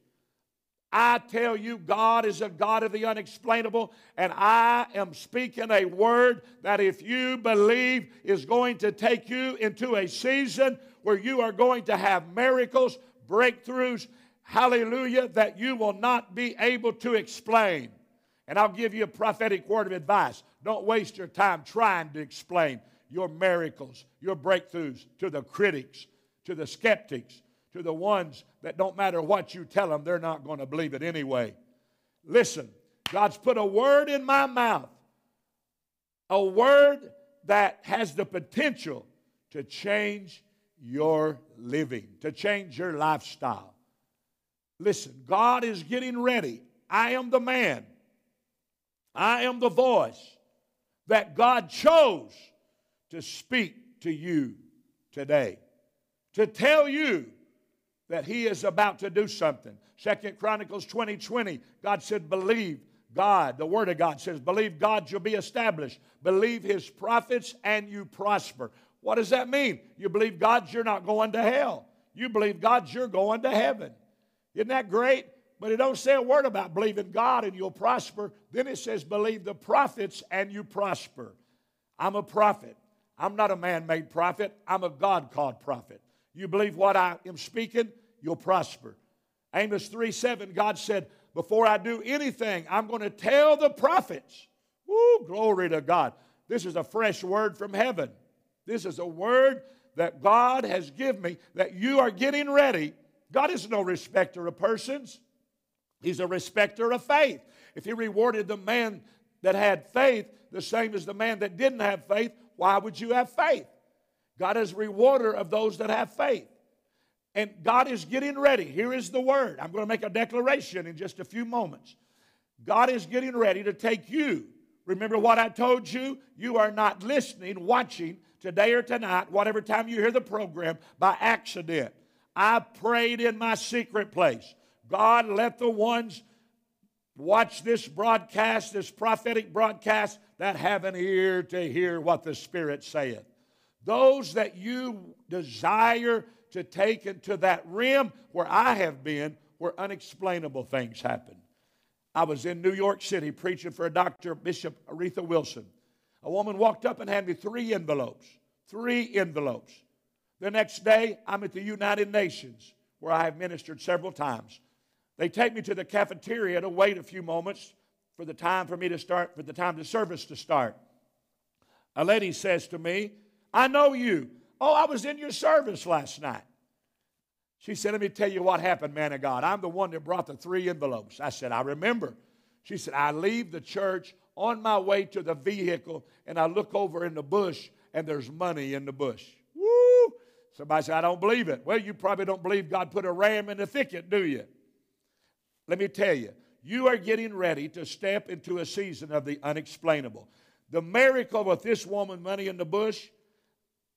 I 0.92 1.20
tell 1.20 1.56
you, 1.56 1.78
God 1.78 2.26
is 2.26 2.42
a 2.42 2.50
God 2.50 2.84
of 2.84 2.92
the 2.92 3.06
unexplainable, 3.06 3.94
and 4.18 4.34
I 4.36 4.88
am 4.96 5.14
speaking 5.14 5.70
a 5.72 5.86
word 5.86 6.42
that 6.64 6.82
if 6.82 7.02
you 7.02 7.38
believe 7.38 8.10
is 8.24 8.46
going 8.46 8.80
to 8.80 8.92
take 8.92 9.30
you 9.30 9.56
into 9.56 9.96
a 9.96 10.08
season 10.08 10.80
where 11.04 11.18
you 11.18 11.42
are 11.42 11.52
going 11.52 11.84
to 11.86 11.96
have 11.96 12.36
miracles, 12.36 12.98
breakthroughs, 13.30 14.08
hallelujah, 14.42 15.28
that 15.30 15.60
you 15.60 15.76
will 15.76 15.94
not 15.94 16.34
be 16.34 16.56
able 16.60 16.92
to 16.94 17.14
explain. 17.14 17.90
And 18.48 18.58
I'll 18.58 18.68
give 18.68 18.96
you 18.96 19.04
a 19.04 19.08
prophetic 19.08 19.70
word 19.70 19.88
of 19.88 19.94
advice. 19.94 20.44
Don't 20.64 20.86
waste 20.86 21.18
your 21.18 21.28
time 21.28 21.64
trying 21.64 22.12
to 22.12 22.20
explain 22.20 22.82
your 23.10 23.28
miracles, 23.28 24.06
your 24.22 24.36
breakthroughs 24.36 25.06
to 25.20 25.30
the 25.30 25.42
critics, 25.42 26.06
to 26.46 26.54
the 26.56 26.68
skeptics, 26.68 27.42
to 27.74 27.82
the 27.82 27.94
ones 27.94 28.44
that 28.62 28.78
don't 28.78 28.98
matter 28.98 29.22
what 29.22 29.54
you 29.54 29.64
tell 29.64 29.90
them, 29.90 30.04
they're 30.04 30.20
not 30.20 30.44
going 30.44 30.60
to 30.60 30.66
believe 30.66 30.94
it 30.94 31.04
anyway. 31.04 31.54
Listen, 32.26 32.70
God's 33.12 33.38
put 33.38 33.58
a 33.58 33.66
word 33.66 34.10
in 34.10 34.24
my 34.24 34.46
mouth, 34.46 34.90
a 36.30 36.44
word 36.44 37.12
that 37.46 37.80
has 37.84 38.16
the 38.16 38.26
potential 38.26 39.06
to 39.52 39.64
change 39.64 40.44
your 40.82 41.40
living, 41.58 42.08
to 42.22 42.32
change 42.32 42.78
your 42.78 42.94
lifestyle. 42.94 43.74
Listen, 44.80 45.14
God 45.26 45.64
is 45.64 45.84
getting 45.84 46.22
ready. 46.22 46.62
I 46.90 47.12
am 47.12 47.30
the 47.30 47.40
man, 47.40 47.86
I 49.14 49.44
am 49.44 49.60
the 49.60 49.70
voice 49.70 50.38
that 51.10 51.36
God 51.36 51.70
chose 51.70 52.32
to 53.10 53.22
speak 53.22 54.00
to 54.02 54.12
you 54.12 54.54
today, 55.12 55.58
to 56.34 56.48
tell 56.48 56.88
you 56.88 57.26
that 58.10 58.26
he 58.26 58.46
is 58.46 58.64
about 58.64 59.00
to 59.00 59.10
do 59.10 59.28
something. 59.28 59.76
Second 59.98 60.40
Chronicles 60.40 60.86
20 60.86 61.18
20, 61.18 61.60
God 61.84 62.02
said, 62.02 62.30
Believe 62.30 62.80
God. 63.14 63.58
The 63.58 63.66
Word 63.66 63.90
of 63.90 63.98
God 63.98 64.22
says, 64.22 64.40
Believe 64.40 64.80
God, 64.80 65.10
you'll 65.10 65.20
be 65.20 65.34
established. 65.34 66.00
Believe 66.24 66.64
His 66.64 66.88
prophets, 66.90 67.56
and 67.64 67.90
you 67.90 68.06
prosper. 68.06 68.72
What 69.02 69.16
does 69.16 69.30
that 69.32 69.50
mean? 69.50 69.80
You 69.98 70.10
believe 70.10 70.40
God, 70.40 70.72
you're 70.72 70.84
not 70.84 71.06
going 71.06 71.32
to 71.32 71.42
hell. 71.42 71.88
You 72.14 72.30
believe 72.30 72.62
God, 72.62 72.88
you're 72.94 73.08
going 73.08 73.42
to 73.42 73.52
heaven. 73.52 73.94
Isn't 74.54 74.68
that 74.68 74.90
great? 74.90 75.26
But 75.60 75.72
it 75.72 75.78
don't 75.78 75.98
say 75.98 76.14
a 76.14 76.22
word 76.22 76.46
about 76.46 76.74
believing 76.74 77.12
God 77.12 77.44
and 77.44 77.56
you'll 77.56 77.72
prosper. 77.72 78.32
Then 78.52 78.68
it 78.68 78.78
says, 78.78 79.04
believe 79.04 79.44
the 79.44 79.56
prophets 79.56 80.24
and 80.32 80.52
you 80.52 80.64
prosper. 80.64 81.34
I'm 81.98 82.16
a 82.16 82.24
prophet. 82.24 82.78
I'm 83.18 83.36
not 83.36 83.52
a 83.52 83.56
man 83.56 83.86
made 83.86 84.10
prophet. 84.10 84.56
I'm 84.66 84.84
a 84.84 84.90
God 84.90 85.32
called 85.32 85.60
prophet. 85.60 86.02
You 86.34 86.48
believe 86.48 86.78
what 86.78 86.96
I 86.96 87.18
am 87.26 87.38
speaking, 87.38 87.90
you'll 88.22 88.38
prosper. 88.38 88.96
Amos 89.54 89.88
3 89.90 90.12
7, 90.12 90.54
God 90.54 90.78
said, 90.78 91.08
Before 91.34 91.68
I 91.68 91.78
do 91.78 92.02
anything, 92.06 92.66
I'm 92.70 92.88
going 92.88 93.02
to 93.02 93.10
tell 93.10 93.58
the 93.58 93.70
prophets. 93.70 94.48
Woo, 94.88 95.26
glory 95.28 95.70
to 95.70 95.82
God. 95.82 96.14
This 96.48 96.66
is 96.66 96.78
a 96.78 96.84
fresh 96.84 97.24
word 97.24 97.58
from 97.58 97.74
heaven. 97.74 98.10
This 98.66 98.86
is 98.86 99.00
a 99.00 99.06
word 99.06 99.64
that 99.96 100.22
God 100.22 100.64
has 100.64 100.92
given 100.92 101.22
me 101.22 101.38
that 101.56 101.74
you 101.74 102.00
are 102.00 102.12
getting 102.12 102.50
ready. 102.50 102.94
God 103.32 103.52
is 103.52 103.70
no 103.70 103.82
respecter 103.82 104.48
of 104.48 104.58
persons, 104.58 105.20
He's 106.02 106.20
a 106.20 106.28
respecter 106.28 106.92
of 106.92 107.04
faith. 107.04 107.42
If 107.76 107.86
He 107.86 107.94
rewarded 107.94 108.48
the 108.48 108.58
man 108.58 109.02
that 109.42 109.56
had 109.56 109.88
faith 109.92 110.28
the 110.52 110.62
same 110.62 110.96
as 110.96 111.06
the 111.06 111.14
man 111.14 111.40
that 111.40 111.58
didn't 111.58 111.82
have 111.82 112.06
faith, 112.08 112.32
why 112.56 112.78
would 112.78 113.00
you 113.00 113.14
have 113.14 113.30
faith? 113.30 113.68
God 114.38 114.58
is 114.58 114.74
rewarder 114.74 115.32
of 115.32 115.50
those 115.50 115.78
that 115.78 115.90
have 115.90 116.14
faith. 116.14 116.48
And 117.36 117.52
God 117.64 117.90
is 117.90 118.06
getting 118.06 118.40
ready. 118.40 118.66
Here 118.66 118.94
is 118.94 119.12
the 119.12 119.22
word. 119.22 119.60
I'm 119.60 119.72
going 119.72 119.84
to 119.84 119.88
make 119.88 120.04
a 120.04 120.10
declaration 120.10 120.88
in 120.88 120.98
just 120.98 121.20
a 121.20 121.26
few 121.26 121.46
moments. 121.46 121.96
God 122.66 122.90
is 122.90 123.06
getting 123.06 123.38
ready 123.38 123.64
to 123.64 123.74
take 123.74 124.10
you. 124.10 124.46
Remember 124.86 125.18
what 125.18 125.38
I 125.38 125.50
told 125.50 125.92
you? 125.92 126.18
You 126.38 126.58
are 126.58 126.72
not 126.72 127.04
listening, 127.04 127.66
watching 127.66 128.18
today 128.42 128.74
or 128.74 128.82
tonight, 128.82 129.32
whatever 129.32 129.62
time 129.62 129.88
you 129.88 129.98
hear 129.98 130.12
the 130.12 130.22
program, 130.22 130.80
by 130.98 131.16
accident. 131.20 131.94
I 132.36 132.60
prayed 132.60 133.22
in 133.22 133.38
my 133.38 133.56
secret 133.56 134.12
place. 134.12 134.56
God, 134.90 135.28
let 135.28 135.60
the 135.60 135.70
ones 135.70 136.24
watch 137.16 137.64
this 137.64 137.88
broadcast, 137.88 138.74
this 138.74 138.90
prophetic 138.90 139.54
broadcast, 139.54 140.20
that 140.38 140.56
have 140.56 140.86
an 140.86 140.96
ear 140.96 141.44
to 141.44 141.72
hear 141.72 142.00
what 142.00 142.24
the 142.24 142.34
Spirit 142.34 142.84
saith. 142.84 143.26
Those 143.86 144.34
that 144.34 144.58
you 144.58 145.16
desire 145.30 146.26
to 146.52 146.64
take 146.64 147.06
into 147.06 147.38
that 147.38 147.64
rim 147.66 148.12
where 148.32 148.48
I 148.50 148.74
have 148.74 149.04
been, 149.04 149.38
where 149.58 149.80
unexplainable 149.80 150.64
things 150.64 151.02
happen. 151.02 151.36
I 152.16 152.24
was 152.24 152.46
in 152.46 152.62
New 152.62 152.74
York 152.74 153.02
City 153.02 153.32
preaching 153.32 153.72
for 153.72 153.86
a 153.86 153.90
Dr. 153.90 154.34
Bishop 154.34 154.76
Aretha 154.88 155.26
Wilson. 155.26 155.66
A 156.24 156.32
woman 156.32 156.58
walked 156.58 156.86
up 156.86 157.00
and 157.00 157.10
handed 157.10 157.28
me 157.28 157.34
three 157.42 157.74
envelopes. 157.74 158.26
Three 158.70 159.16
envelopes. 159.16 159.74
The 160.40 160.52
next 160.52 160.84
day, 160.84 161.20
I'm 161.28 161.44
at 161.44 161.54
the 161.54 161.62
United 161.62 162.12
Nations, 162.12 162.74
where 163.00 163.14
I 163.14 163.26
have 163.26 163.38
ministered 163.38 163.82
several 163.82 164.12
times. 164.12 164.60
They 165.20 165.28
take 165.28 165.54
me 165.54 165.62
to 165.64 165.76
the 165.76 165.84
cafeteria 165.84 166.62
to 166.62 166.70
wait 166.70 166.98
a 166.98 167.04
few 167.04 167.22
moments 167.22 167.74
for 168.16 168.24
the 168.24 168.34
time 168.34 168.68
for 168.68 168.78
me 168.78 168.88
to 168.88 168.98
start, 168.98 169.36
for 169.36 169.44
the 169.44 169.52
time 169.52 169.76
the 169.76 169.84
service 169.84 170.24
to 170.26 170.38
start. 170.38 170.78
A 171.98 172.06
lady 172.06 172.32
says 172.32 172.70
to 172.70 172.80
me, 172.80 173.12
I 173.54 173.68
know 173.68 173.92
you. 173.92 174.30
Oh, 174.62 174.74
I 174.74 174.86
was 174.86 175.04
in 175.04 175.18
your 175.18 175.32
service 175.32 175.86
last 175.86 176.22
night. 176.22 176.44
She 177.58 177.76
said, 177.76 177.92
Let 177.92 178.00
me 178.00 178.08
tell 178.08 178.32
you 178.32 178.42
what 178.42 178.62
happened, 178.62 178.94
man 178.94 179.12
of 179.12 179.22
God. 179.22 179.44
I'm 179.44 179.60
the 179.60 179.68
one 179.68 179.92
that 179.92 180.06
brought 180.06 180.26
the 180.26 180.38
three 180.38 180.70
envelopes. 180.70 181.20
I 181.20 181.30
said, 181.30 181.52
I 181.52 181.62
remember. 181.62 182.14
She 182.64 182.78
said, 182.78 182.94
I 182.94 183.12
leave 183.12 183.52
the 183.52 183.60
church 183.60 184.16
on 184.38 184.62
my 184.62 184.78
way 184.78 185.04
to 185.04 185.22
the 185.22 185.34
vehicle 185.34 186.06
and 186.28 186.40
I 186.40 186.46
look 186.46 186.74
over 186.74 187.04
in 187.04 187.14
the 187.14 187.24
bush 187.24 187.70
and 187.94 188.08
there's 188.08 188.32
money 188.32 188.74
in 188.74 188.86
the 188.86 188.94
bush. 188.94 189.26
Woo! 189.54 190.14
Somebody 190.54 190.84
said, 190.84 190.96
I 190.96 191.02
don't 191.02 191.20
believe 191.20 191.50
it. 191.50 191.64
Well, 191.66 191.78
you 191.78 191.94
probably 191.94 192.24
don't 192.24 192.42
believe 192.42 192.70
God 192.70 192.92
put 192.92 193.04
a 193.04 193.12
ram 193.12 193.50
in 193.50 193.58
the 193.58 193.68
thicket, 193.68 194.10
do 194.10 194.24
you? 194.24 194.46
Let 195.70 195.78
me 195.78 195.88
tell 195.88 196.16
you, 196.16 196.32
You 196.64 196.88
are 196.88 196.98
getting 196.98 197.34
ready 197.34 197.70
to 197.70 197.86
step 197.86 198.30
into 198.30 198.58
a 198.58 198.66
season 198.66 199.12
of 199.12 199.24
the 199.24 199.40
unexplainable. 199.44 200.28
The 200.72 200.82
miracle 200.82 201.44
with 201.44 201.62
this 201.62 201.86
woman, 201.86 202.22
money 202.22 202.48
in 202.48 202.58
the 202.58 202.66
bush, 202.66 203.08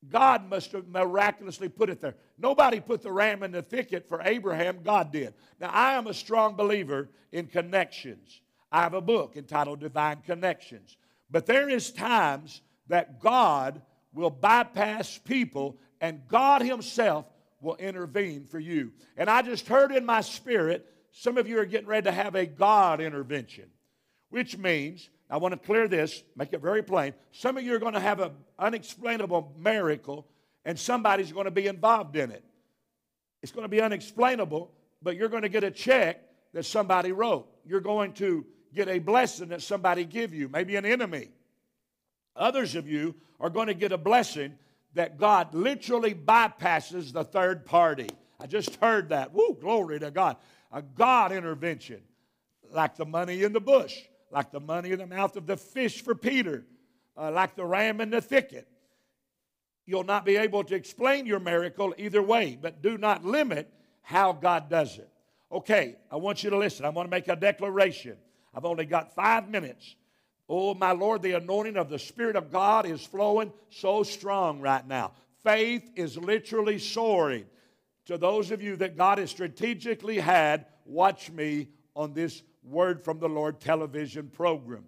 God 0.08 0.48
must 0.48 0.72
have 0.72 0.87
miraculously 0.87 1.68
put 1.68 1.88
it 1.90 2.00
there. 2.00 2.14
Nobody 2.38 2.78
put 2.78 3.02
the 3.02 3.11
ram 3.11 3.42
in 3.42 3.52
the 3.52 3.62
thicket 3.62 4.06
for 4.06 4.20
Abraham, 4.22 4.82
God 4.82 5.12
did. 5.12 5.35
Now, 5.61 5.70
I 5.70 5.94
am 5.94 6.06
a 6.06 6.14
strong 6.14 6.56
believer 6.56 7.08
in 7.32 7.46
connections. 7.46 8.42
I 8.70 8.82
have 8.82 8.94
a 8.94 9.00
book 9.00 9.37
entitled 9.37 9.80
Divine 9.80 10.18
Connections. 10.24 10.96
But 11.30 11.46
there 11.46 11.68
is 11.68 11.90
times 11.90 12.61
that 12.88 13.18
God 13.18 13.80
will 14.12 14.30
bypass 14.30 15.18
people 15.18 15.78
and 16.00 16.20
God 16.28 16.62
Himself 16.62 17.26
will 17.61 17.76
intervene 17.76 18.44
for 18.44 18.58
you. 18.58 18.92
And 19.16 19.30
I 19.30 19.42
just 19.42 19.68
heard 19.68 19.92
in 19.92 20.04
my 20.04 20.20
spirit, 20.20 20.87
some 21.12 21.38
of 21.38 21.46
you 21.46 21.59
are 21.59 21.64
getting 21.64 21.87
ready 21.87 22.05
to 22.05 22.12
have 22.12 22.35
a 22.35 22.46
God 22.46 23.01
intervention, 23.01 23.66
which 24.31 24.57
means 24.57 25.11
I 25.31 25.37
want 25.37 25.53
to 25.53 25.59
clear 25.59 25.88
this, 25.88 26.22
make 26.37 26.53
it 26.53 26.61
very 26.61 26.83
plain. 26.83 27.14
Some 27.31 27.57
of 27.57 27.64
you 27.64 27.75
are 27.75 27.79
going 27.79 27.94
to 27.94 28.01
have 28.01 28.20
an 28.20 28.33
unexplainable 28.59 29.55
miracle, 29.59 30.27
and 30.64 30.79
somebody's 30.79 31.33
going 31.33 31.44
to 31.44 31.51
be 31.51 31.66
involved 31.66 32.16
in 32.16 32.31
it. 32.31 32.44
It's 33.42 33.53
going 33.53 33.64
to 33.64 33.68
be 33.68 33.81
unexplainable, 33.81 34.70
but 35.03 35.16
you're 35.16 35.29
going 35.29 35.42
to 35.42 35.48
get 35.48 35.64
a 35.64 35.70
check 35.70 36.20
that 36.53 36.64
somebody 36.64 37.12
wrote. 37.12 37.46
You're 37.66 37.81
going 37.81 38.12
to 38.14 38.44
get 38.75 38.88
a 38.88 38.98
blessing 38.98 39.48
that 39.48 39.62
somebody 39.62 40.05
give 40.05 40.35
you, 40.35 40.48
maybe 40.48 40.77
an 40.77 40.85
enemy. 40.85 41.31
Others 42.37 42.75
of 42.75 42.88
you 42.88 43.14
are 43.40 43.51
going 43.51 43.66
to 43.66 43.75
get 43.75 43.92
a 43.92 43.98
blessing 43.98 44.59
that 44.94 45.18
God 45.18 45.55
literally 45.55 46.14
bypasses 46.14 47.12
the 47.12 47.25
third 47.25 47.64
party. 47.64 48.09
I 48.40 48.46
just 48.46 48.77
heard 48.77 49.11
that. 49.11 49.33
Woo, 49.33 49.57
glory 49.59 49.98
to 50.01 50.11
God. 50.11 50.37
A 50.72 50.82
God 50.82 51.32
intervention, 51.32 52.00
like 52.70 52.96
the 52.96 53.04
money 53.06 53.42
in 53.42 53.52
the 53.52 53.61
bush 53.61 53.96
like 54.32 54.50
the 54.50 54.61
money 54.61 54.90
in 54.90 54.98
the 54.98 55.06
mouth 55.06 55.37
of 55.37 55.46
the 55.46 55.56
fish 55.56 56.02
for 56.02 56.14
Peter, 56.14 56.64
uh, 57.16 57.30
like 57.30 57.54
the 57.54 57.64
ram 57.64 58.00
in 58.00 58.11
the 58.11 58.20
thicket. 58.20 58.66
You'll 59.85 60.04
not 60.04 60.24
be 60.24 60.37
able 60.37 60.64
to 60.64 60.74
explain 60.74 61.26
your 61.26 61.38
miracle 61.38 61.94
either 61.98 62.22
way, 62.22 62.58
but 62.61 62.82
do 62.82 62.96
not 62.96 63.24
limit 63.24 63.70
how 64.00 64.32
God 64.32 64.70
does 64.70 64.96
it. 64.96 65.08
Okay, 65.50 65.96
I 66.11 66.16
want 66.16 66.42
you 66.42 66.50
to 66.50 66.56
listen. 66.56 66.87
I 66.87 66.88
want 66.88 67.06
to 67.06 67.11
make 67.11 67.28
a 67.28 67.37
declaration. 67.37 68.16
I've 68.54 68.64
only 68.64 68.87
got 68.87 69.14
five 69.14 69.48
minutes. 69.50 69.96
Oh, 70.48 70.74
my 70.74 70.92
Lord, 70.92 71.22
the 71.22 71.32
anointing 71.32 71.76
of 71.76 71.90
the 71.90 71.98
Spirit 71.98 72.37
of 72.37 72.50
God 72.50 72.87
is 72.87 73.04
flowing 73.04 73.52
so 73.70 74.02
strong 74.02 74.61
right 74.61 74.87
now. 74.87 75.12
Faith 75.42 75.90
is 75.94 76.16
literally 76.16 76.78
soaring. 76.78 77.44
To 78.06 78.18
those 78.18 78.50
of 78.50 78.62
you 78.62 78.76
that 78.76 78.96
God 78.96 79.18
has 79.18 79.30
strategically 79.30 80.18
had, 80.18 80.66
watch 80.84 81.30
me 81.30 81.68
on 81.94 82.12
this 82.12 82.42
Word 82.64 83.02
from 83.02 83.18
the 83.18 83.28
Lord 83.28 83.60
television 83.60 84.28
program. 84.28 84.84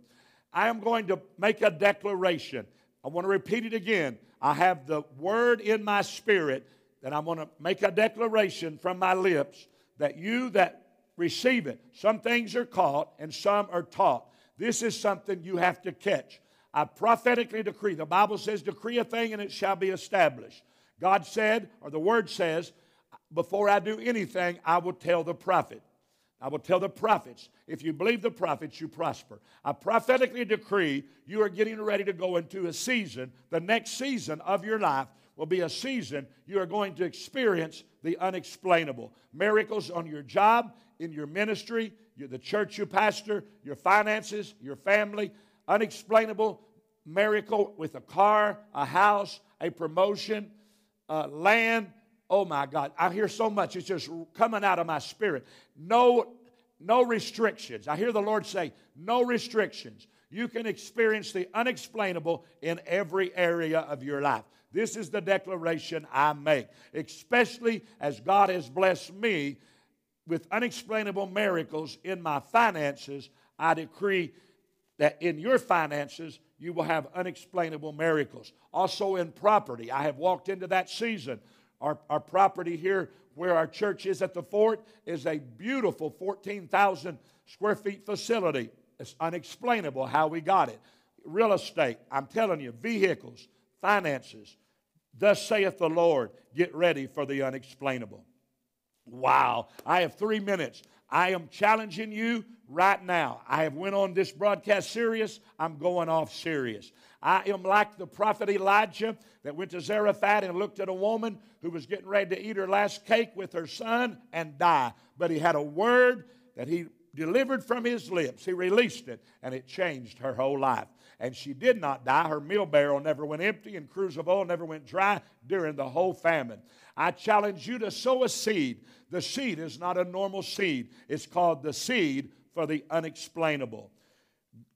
I 0.52 0.68
am 0.68 0.80
going 0.80 1.08
to 1.08 1.20
make 1.38 1.62
a 1.62 1.70
declaration. 1.70 2.66
I 3.04 3.08
want 3.08 3.24
to 3.24 3.28
repeat 3.28 3.64
it 3.64 3.74
again. 3.74 4.18
I 4.40 4.54
have 4.54 4.86
the 4.86 5.02
Word 5.18 5.60
in 5.60 5.84
my 5.84 6.02
spirit 6.02 6.68
that 7.02 7.12
I'm 7.12 7.24
going 7.24 7.38
to 7.38 7.48
make 7.60 7.82
a 7.82 7.90
declaration 7.90 8.78
from 8.78 8.98
my 8.98 9.14
lips 9.14 9.66
that 9.98 10.16
you 10.16 10.50
that 10.50 10.84
receive 11.16 11.66
it, 11.66 11.80
some 11.92 12.20
things 12.20 12.56
are 12.56 12.64
caught 12.64 13.12
and 13.18 13.32
some 13.32 13.68
are 13.70 13.82
taught. 13.82 14.26
This 14.58 14.82
is 14.82 14.98
something 14.98 15.42
you 15.42 15.56
have 15.56 15.82
to 15.82 15.92
catch. 15.92 16.40
I 16.72 16.84
prophetically 16.84 17.62
decree. 17.62 17.94
The 17.94 18.04
Bible 18.04 18.38
says, 18.38 18.62
decree 18.62 18.98
a 18.98 19.04
thing 19.04 19.32
and 19.32 19.40
it 19.40 19.52
shall 19.52 19.76
be 19.76 19.90
established. 19.90 20.62
God 21.00 21.26
said, 21.26 21.68
or 21.80 21.90
the 21.90 22.00
Word 22.00 22.28
says, 22.28 22.72
before 23.34 23.68
I 23.68 23.80
do 23.80 23.98
anything, 23.98 24.58
I 24.64 24.78
will 24.78 24.92
tell 24.92 25.24
the 25.24 25.34
prophet. 25.34 25.82
I 26.40 26.48
will 26.48 26.58
tell 26.58 26.78
the 26.78 26.88
prophets, 26.88 27.48
if 27.66 27.82
you 27.82 27.92
believe 27.92 28.20
the 28.20 28.30
prophets, 28.30 28.80
you 28.80 28.86
prosper. 28.86 29.40
I 29.64 29.72
prophetically 29.72 30.44
decree 30.44 31.04
you 31.26 31.40
are 31.42 31.48
getting 31.48 31.80
ready 31.80 32.04
to 32.04 32.12
go 32.12 32.36
into 32.36 32.66
a 32.66 32.72
season. 32.72 33.32
The 33.50 33.60
next 33.60 33.92
season 33.92 34.40
of 34.42 34.64
your 34.64 34.78
life 34.78 35.08
will 35.36 35.46
be 35.46 35.60
a 35.60 35.68
season 35.68 36.26
you 36.46 36.60
are 36.60 36.66
going 36.66 36.94
to 36.96 37.04
experience 37.04 37.82
the 38.02 38.18
unexplainable. 38.18 39.12
Miracles 39.32 39.90
on 39.90 40.06
your 40.06 40.22
job, 40.22 40.74
in 40.98 41.12
your 41.12 41.26
ministry, 41.26 41.92
the 42.16 42.38
church 42.38 42.78
you 42.78 42.86
pastor, 42.86 43.44
your 43.64 43.76
finances, 43.76 44.54
your 44.60 44.76
family. 44.76 45.32
Unexplainable 45.66 46.60
miracle 47.06 47.74
with 47.76 47.94
a 47.94 48.00
car, 48.00 48.58
a 48.74 48.84
house, 48.84 49.40
a 49.60 49.70
promotion, 49.70 50.50
uh, 51.08 51.26
land, 51.28 51.90
Oh 52.30 52.44
my 52.44 52.66
God, 52.66 52.92
I 52.98 53.12
hear 53.12 53.28
so 53.28 53.50
much. 53.50 53.76
It's 53.76 53.86
just 53.86 54.08
coming 54.34 54.64
out 54.64 54.78
of 54.78 54.86
my 54.86 54.98
spirit. 54.98 55.46
No, 55.76 56.34
no 56.80 57.02
restrictions. 57.02 57.86
I 57.88 57.96
hear 57.96 58.12
the 58.12 58.22
Lord 58.22 58.46
say, 58.46 58.72
no 58.96 59.22
restrictions. 59.22 60.06
You 60.30 60.48
can 60.48 60.66
experience 60.66 61.32
the 61.32 61.48
unexplainable 61.54 62.44
in 62.62 62.80
every 62.86 63.34
area 63.36 63.80
of 63.80 64.02
your 64.02 64.20
life. 64.20 64.44
This 64.72 64.96
is 64.96 65.10
the 65.10 65.20
declaration 65.20 66.06
I 66.12 66.32
make, 66.32 66.66
especially 66.92 67.84
as 68.00 68.18
God 68.18 68.48
has 68.48 68.68
blessed 68.68 69.14
me 69.14 69.58
with 70.26 70.48
unexplainable 70.50 71.26
miracles 71.28 71.98
in 72.02 72.20
my 72.20 72.40
finances. 72.40 73.30
I 73.56 73.74
decree 73.74 74.32
that 74.98 75.22
in 75.22 75.38
your 75.38 75.58
finances, 75.58 76.40
you 76.58 76.72
will 76.72 76.82
have 76.82 77.06
unexplainable 77.14 77.92
miracles. 77.92 78.52
Also 78.72 79.16
in 79.16 79.30
property, 79.30 79.92
I 79.92 80.02
have 80.02 80.16
walked 80.16 80.48
into 80.48 80.66
that 80.68 80.90
season 80.90 81.40
our, 81.84 81.98
our 82.08 82.20
property 82.20 82.76
here, 82.76 83.10
where 83.34 83.54
our 83.56 83.66
church 83.66 84.06
is 84.06 84.22
at 84.22 84.32
the 84.32 84.42
fort, 84.42 84.82
is 85.04 85.26
a 85.26 85.38
beautiful 85.38 86.10
14,000 86.10 87.18
square 87.46 87.76
feet 87.76 88.06
facility. 88.06 88.70
It's 88.98 89.14
unexplainable 89.20 90.06
how 90.06 90.28
we 90.28 90.40
got 90.40 90.70
it. 90.70 90.80
Real 91.24 91.52
estate, 91.52 91.98
I'm 92.10 92.26
telling 92.26 92.60
you, 92.60 92.72
vehicles, 92.72 93.48
finances. 93.82 94.56
Thus 95.16 95.46
saith 95.46 95.78
the 95.78 95.88
Lord, 95.88 96.30
get 96.56 96.74
ready 96.74 97.06
for 97.06 97.26
the 97.26 97.42
unexplainable. 97.42 98.24
Wow, 99.06 99.68
I 99.84 100.00
have 100.00 100.14
three 100.14 100.40
minutes. 100.40 100.82
I 101.14 101.30
am 101.30 101.48
challenging 101.48 102.10
you 102.10 102.44
right 102.68 103.00
now. 103.02 103.42
I 103.48 103.62
have 103.62 103.74
went 103.74 103.94
on 103.94 104.14
this 104.14 104.32
broadcast 104.32 104.90
serious. 104.90 105.38
I'm 105.60 105.78
going 105.78 106.08
off 106.08 106.34
serious. 106.34 106.90
I 107.22 107.44
am 107.46 107.62
like 107.62 107.96
the 107.96 108.06
prophet 108.06 108.50
Elijah 108.50 109.16
that 109.44 109.54
went 109.54 109.70
to 109.70 109.80
Zarephath 109.80 110.42
and 110.42 110.58
looked 110.58 110.80
at 110.80 110.88
a 110.88 110.92
woman 110.92 111.38
who 111.62 111.70
was 111.70 111.86
getting 111.86 112.08
ready 112.08 112.34
to 112.34 112.44
eat 112.44 112.56
her 112.56 112.66
last 112.66 113.06
cake 113.06 113.30
with 113.36 113.52
her 113.52 113.68
son 113.68 114.18
and 114.32 114.58
die. 114.58 114.92
But 115.16 115.30
he 115.30 115.38
had 115.38 115.54
a 115.54 115.62
word 115.62 116.24
that 116.56 116.66
he 116.66 116.86
delivered 117.14 117.62
from 117.62 117.84
his 117.84 118.10
lips. 118.10 118.44
He 118.44 118.52
released 118.52 119.06
it, 119.06 119.22
and 119.40 119.54
it 119.54 119.68
changed 119.68 120.18
her 120.18 120.34
whole 120.34 120.58
life. 120.58 120.88
And 121.20 121.36
she 121.36 121.52
did 121.52 121.80
not 121.80 122.04
die. 122.04 122.28
Her 122.28 122.40
meal 122.40 122.66
barrel 122.66 122.98
never 122.98 123.24
went 123.24 123.40
empty, 123.40 123.76
and 123.76 123.88
cruse 123.88 124.16
of 124.16 124.28
oil 124.28 124.44
never 124.44 124.64
went 124.64 124.84
dry 124.84 125.20
during 125.46 125.76
the 125.76 125.88
whole 125.88 126.12
famine. 126.12 126.60
I 126.96 127.10
challenge 127.10 127.66
you 127.66 127.78
to 127.80 127.90
sow 127.90 128.24
a 128.24 128.28
seed. 128.28 128.80
The 129.10 129.22
seed 129.22 129.58
is 129.58 129.78
not 129.78 129.98
a 129.98 130.04
normal 130.04 130.42
seed, 130.42 130.90
it's 131.08 131.26
called 131.26 131.62
the 131.62 131.72
seed 131.72 132.30
for 132.52 132.66
the 132.66 132.84
unexplainable. 132.90 133.90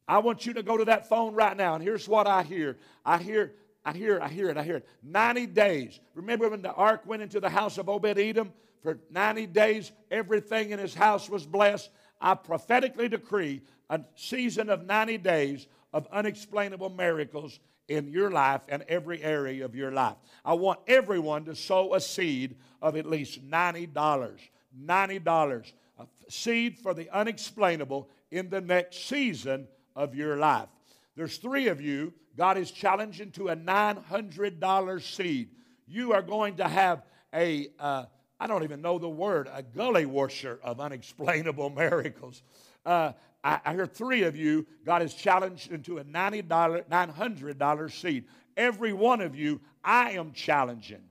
I 0.06 0.18
want 0.18 0.46
you 0.46 0.54
to 0.54 0.62
go 0.62 0.76
to 0.76 0.86
that 0.86 1.08
phone 1.08 1.34
right 1.34 1.56
now, 1.56 1.74
and 1.74 1.82
here's 1.82 2.08
what 2.08 2.26
I 2.26 2.42
hear. 2.42 2.78
I 3.04 3.18
hear, 3.18 3.52
I 3.84 3.92
hear, 3.92 4.20
I 4.20 4.28
hear 4.28 4.48
it, 4.48 4.56
I 4.56 4.62
hear 4.62 4.76
it. 4.76 4.88
90 5.02 5.46
days. 5.46 6.00
Remember 6.14 6.48
when 6.48 6.62
the 6.62 6.72
ark 6.72 7.02
went 7.04 7.22
into 7.22 7.40
the 7.40 7.50
house 7.50 7.78
of 7.78 7.88
Obed 7.88 8.18
Edom? 8.18 8.52
For 8.82 8.98
90 9.10 9.46
days, 9.48 9.92
everything 10.10 10.70
in 10.70 10.78
his 10.78 10.94
house 10.94 11.28
was 11.28 11.44
blessed. 11.44 11.90
I 12.20 12.34
prophetically 12.34 13.08
decree 13.08 13.62
a 13.90 14.00
season 14.14 14.70
of 14.70 14.86
90 14.86 15.18
days 15.18 15.66
of 15.92 16.06
unexplainable 16.12 16.90
miracles 16.90 17.60
in 17.88 18.08
your 18.08 18.30
life 18.30 18.60
and 18.68 18.84
every 18.88 19.22
area 19.22 19.64
of 19.64 19.74
your 19.74 19.90
life. 19.90 20.16
I 20.44 20.54
want 20.54 20.80
everyone 20.86 21.44
to 21.46 21.54
sow 21.54 21.94
a 21.94 22.00
seed 22.00 22.56
of 22.80 22.96
at 22.96 23.06
least 23.06 23.48
$90. 23.48 23.92
$90. 23.92 25.72
A 25.98 26.06
seed 26.28 26.78
for 26.78 26.94
the 26.94 27.10
unexplainable 27.10 28.08
in 28.30 28.50
the 28.50 28.60
next 28.60 29.08
season 29.08 29.66
of 29.96 30.14
your 30.14 30.36
life. 30.36 30.68
There's 31.16 31.38
three 31.38 31.68
of 31.68 31.80
you. 31.80 32.12
God 32.36 32.56
is 32.58 32.70
challenging 32.70 33.32
to 33.32 33.48
a 33.48 33.56
$900 33.56 35.02
seed. 35.02 35.50
You 35.86 36.12
are 36.12 36.22
going 36.22 36.56
to 36.56 36.68
have 36.68 37.02
a 37.34 37.68
uh, 37.80 38.04
I 38.40 38.46
don't 38.46 38.62
even 38.62 38.80
know 38.80 38.98
the 38.98 39.08
word, 39.08 39.48
a 39.52 39.62
gully 39.62 40.06
washer 40.06 40.60
of 40.62 40.78
unexplainable 40.80 41.70
miracles. 41.76 42.42
Uh, 42.86 43.12
I, 43.44 43.60
I 43.64 43.72
hear 43.74 43.86
three 43.86 44.22
of 44.22 44.36
you, 44.36 44.66
God 44.84 45.02
has 45.02 45.14
challenged 45.14 45.70
into 45.70 45.98
a 45.98 46.04
$90, 46.04 46.48
$900 46.88 47.92
seed. 47.92 48.24
Every 48.56 48.92
one 48.92 49.20
of 49.20 49.36
you, 49.36 49.60
I 49.84 50.12
am 50.12 50.32
challenging. 50.32 51.02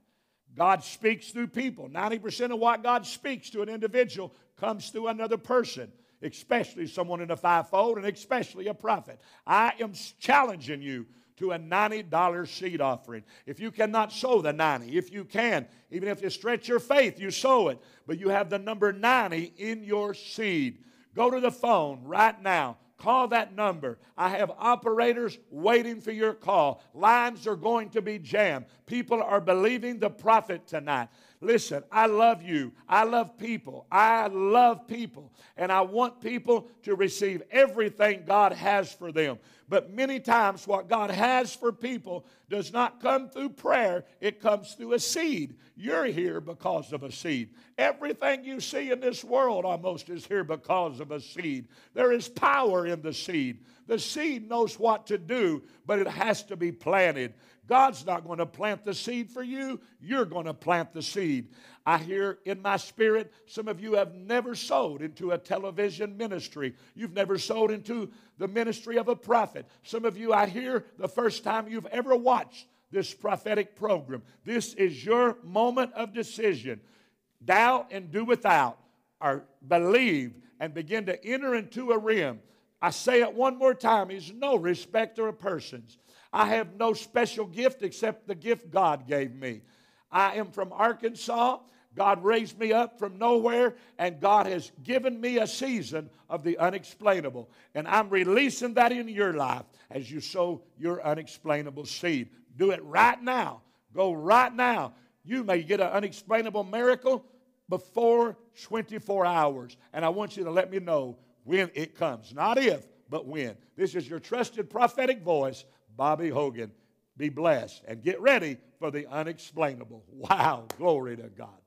God 0.55 0.83
speaks 0.83 1.31
through 1.31 1.47
people. 1.47 1.87
90% 1.89 2.51
of 2.51 2.59
what 2.59 2.83
God 2.83 3.05
speaks 3.05 3.49
to 3.51 3.61
an 3.61 3.69
individual 3.69 4.33
comes 4.57 4.89
through 4.89 5.07
another 5.07 5.37
person 5.37 5.91
especially 6.21 6.87
someone 6.87 7.21
in 7.21 7.27
the 7.27 7.37
fivefold, 7.37 7.97
and 7.97 8.05
especially 8.05 8.67
a 8.67 8.73
prophet. 8.73 9.19
I 9.45 9.73
am 9.79 9.93
challenging 10.19 10.81
you 10.81 11.05
to 11.37 11.51
a 11.51 11.59
$90 11.59 12.47
seed 12.47 12.81
offering. 12.81 13.23
If 13.45 13.59
you 13.59 13.71
cannot 13.71 14.11
sow 14.11 14.41
the 14.41 14.53
90, 14.53 14.97
if 14.97 15.11
you 15.11 15.23
can, 15.23 15.67
even 15.91 16.09
if 16.09 16.21
you 16.21 16.29
stretch 16.29 16.67
your 16.67 16.79
faith, 16.79 17.19
you 17.19 17.29
sow 17.29 17.67
it, 17.69 17.79
but 18.07 18.19
you 18.19 18.29
have 18.29 18.49
the 18.49 18.57
number 18.57 18.91
90 18.91 19.53
in 19.57 19.83
your 19.83 20.13
seed. 20.13 20.83
Go 21.17 21.31
to 21.31 21.39
the 21.39 21.49
phone 21.49 22.03
right 22.03 22.39
now. 22.43 22.77
Call 22.99 23.27
that 23.29 23.55
number. 23.55 23.97
I 24.15 24.29
have 24.29 24.51
operators 24.55 25.39
waiting 25.49 25.99
for 25.99 26.11
your 26.11 26.35
call. 26.35 26.83
Lines 26.93 27.47
are 27.47 27.55
going 27.55 27.89
to 27.89 28.03
be 28.03 28.19
jammed. 28.19 28.65
People 28.85 29.23
are 29.23 29.41
believing 29.41 29.97
the 29.97 30.11
prophet 30.11 30.67
tonight. 30.67 31.09
Listen, 31.39 31.83
I 31.91 32.07
love 32.07 32.41
you. 32.41 32.71
I 32.89 33.03
love 33.03 33.37
people. 33.37 33.85
I 33.91 34.27
love 34.27 34.87
people. 34.87 35.31
And 35.55 35.71
I 35.71 35.81
want 35.81 36.19
people 36.19 36.67
to 36.83 36.95
receive 36.95 37.43
everything 37.51 38.23
God 38.25 38.53
has 38.53 38.91
for 38.91 39.11
them. 39.11 39.37
But 39.69 39.93
many 39.93 40.19
times, 40.19 40.65
what 40.65 40.87
God 40.87 41.11
has 41.11 41.53
for 41.53 41.71
people 41.71 42.25
does 42.49 42.71
not 42.71 43.01
come 43.01 43.29
through 43.29 43.49
prayer, 43.49 44.05
it 44.21 44.41
comes 44.41 44.73
through 44.73 44.93
a 44.93 44.99
seed. 44.99 45.57
You're 45.75 46.05
here 46.05 46.39
because 46.39 46.93
of 46.93 47.03
a 47.03 47.11
seed. 47.11 47.49
Everything 47.77 48.45
you 48.45 48.59
see 48.59 48.91
in 48.91 48.99
this 48.99 49.23
world 49.23 49.65
almost 49.65 50.09
is 50.09 50.25
here 50.25 50.45
because 50.45 50.99
of 50.99 51.11
a 51.11 51.19
seed. 51.19 51.67
There 51.93 52.13
is 52.13 52.29
power 52.29 52.87
in 52.87 53.01
the 53.01 53.13
seed. 53.13 53.65
The 53.87 53.99
seed 53.99 54.49
knows 54.49 54.79
what 54.79 55.05
to 55.07 55.17
do, 55.17 55.63
but 55.85 55.99
it 55.99 56.07
has 56.07 56.43
to 56.43 56.55
be 56.55 56.71
planted. 56.71 57.33
God's 57.67 58.05
not 58.05 58.25
going 58.25 58.39
to 58.39 58.45
plant 58.45 58.83
the 58.83 58.93
seed 58.93 59.29
for 59.29 59.43
you, 59.43 59.79
you're 59.99 60.25
going 60.25 60.45
to 60.45 60.53
plant 60.53 60.93
the 60.93 61.01
seed. 61.01 61.49
I 61.85 61.97
hear 61.97 62.39
in 62.45 62.61
my 62.61 62.77
spirit, 62.77 63.31
some 63.45 63.67
of 63.67 63.79
you 63.79 63.93
have 63.93 64.13
never 64.13 64.55
sowed 64.55 65.01
into 65.01 65.31
a 65.31 65.37
television 65.37 66.17
ministry. 66.17 66.73
You've 66.95 67.13
never 67.13 67.37
sowed 67.37 67.71
into 67.71 68.11
the 68.37 68.47
ministry 68.47 68.97
of 68.97 69.07
a 69.07 69.15
prophet. 69.15 69.65
Some 69.83 70.05
of 70.05 70.17
you, 70.17 70.33
I 70.33 70.47
hear 70.47 70.85
the 70.97 71.07
first 71.07 71.43
time 71.43 71.69
you've 71.69 71.85
ever 71.87 72.15
watched 72.15 72.67
this 72.91 73.13
prophetic 73.13 73.75
program. 73.75 74.21
This 74.45 74.73
is 74.73 75.03
your 75.03 75.37
moment 75.43 75.93
of 75.93 76.13
decision. 76.13 76.81
Doubt 77.43 77.87
and 77.91 78.11
do 78.11 78.25
without, 78.25 78.79
or 79.21 79.45
believe 79.67 80.33
and 80.59 80.73
begin 80.73 81.05
to 81.05 81.25
enter 81.25 81.55
into 81.55 81.91
a 81.91 81.97
realm. 81.97 82.39
I 82.81 82.91
say 82.91 83.21
it 83.21 83.33
one 83.33 83.57
more 83.57 83.73
time 83.73 84.09
He's 84.09 84.31
no 84.31 84.55
respecter 84.55 85.27
of 85.27 85.39
persons. 85.39 85.97
I 86.31 86.47
have 86.47 86.75
no 86.75 86.93
special 86.93 87.45
gift 87.45 87.83
except 87.83 88.27
the 88.27 88.35
gift 88.35 88.69
God 88.69 89.07
gave 89.07 89.33
me. 89.33 89.61
I 90.11 90.35
am 90.35 90.51
from 90.51 90.71
Arkansas. 90.73 91.59
God 91.95 92.23
raised 92.23 92.59
me 92.59 92.71
up 92.71 92.99
from 92.99 93.17
nowhere, 93.17 93.75
and 93.97 94.21
God 94.21 94.45
has 94.45 94.71
given 94.83 95.19
me 95.19 95.39
a 95.39 95.47
season 95.47 96.11
of 96.29 96.43
the 96.43 96.57
unexplainable. 96.59 97.49
And 97.73 97.87
I'm 97.87 98.09
releasing 98.09 98.75
that 98.75 98.91
in 98.91 99.07
your 99.07 99.33
life 99.33 99.63
as 99.89 100.09
you 100.11 100.21
sow 100.21 100.61
your 100.77 101.03
unexplainable 101.03 101.85
seed. 101.85 102.29
Do 102.55 102.71
it 102.71 102.83
right 102.83 103.21
now. 103.21 103.61
Go 103.95 104.13
right 104.13 104.53
now. 104.53 104.93
You 105.23 105.43
may 105.43 105.63
get 105.63 105.81
an 105.81 105.87
unexplainable 105.87 106.65
miracle 106.65 107.25
before 107.67 108.37
24 108.61 109.25
hours. 109.25 109.75
And 109.91 110.05
I 110.05 110.09
want 110.09 110.37
you 110.37 110.43
to 110.43 110.51
let 110.51 110.71
me 110.71 110.79
know 110.79 111.17
when 111.45 111.71
it 111.73 111.95
comes. 111.95 112.33
Not 112.33 112.59
if, 112.59 112.87
but 113.09 113.25
when. 113.25 113.55
This 113.75 113.95
is 113.95 114.07
your 114.07 114.19
trusted 114.19 114.69
prophetic 114.69 115.21
voice 115.21 115.65
Bobby 115.97 116.29
Hogan. 116.29 116.71
Be 117.17 117.29
blessed 117.29 117.83
and 117.87 118.03
get 118.03 118.21
ready 118.21 118.57
for 118.79 118.91
the 118.91 119.07
unexplainable. 119.07 120.03
Wow, 120.11 120.67
glory 120.77 121.17
to 121.17 121.29
God. 121.29 121.57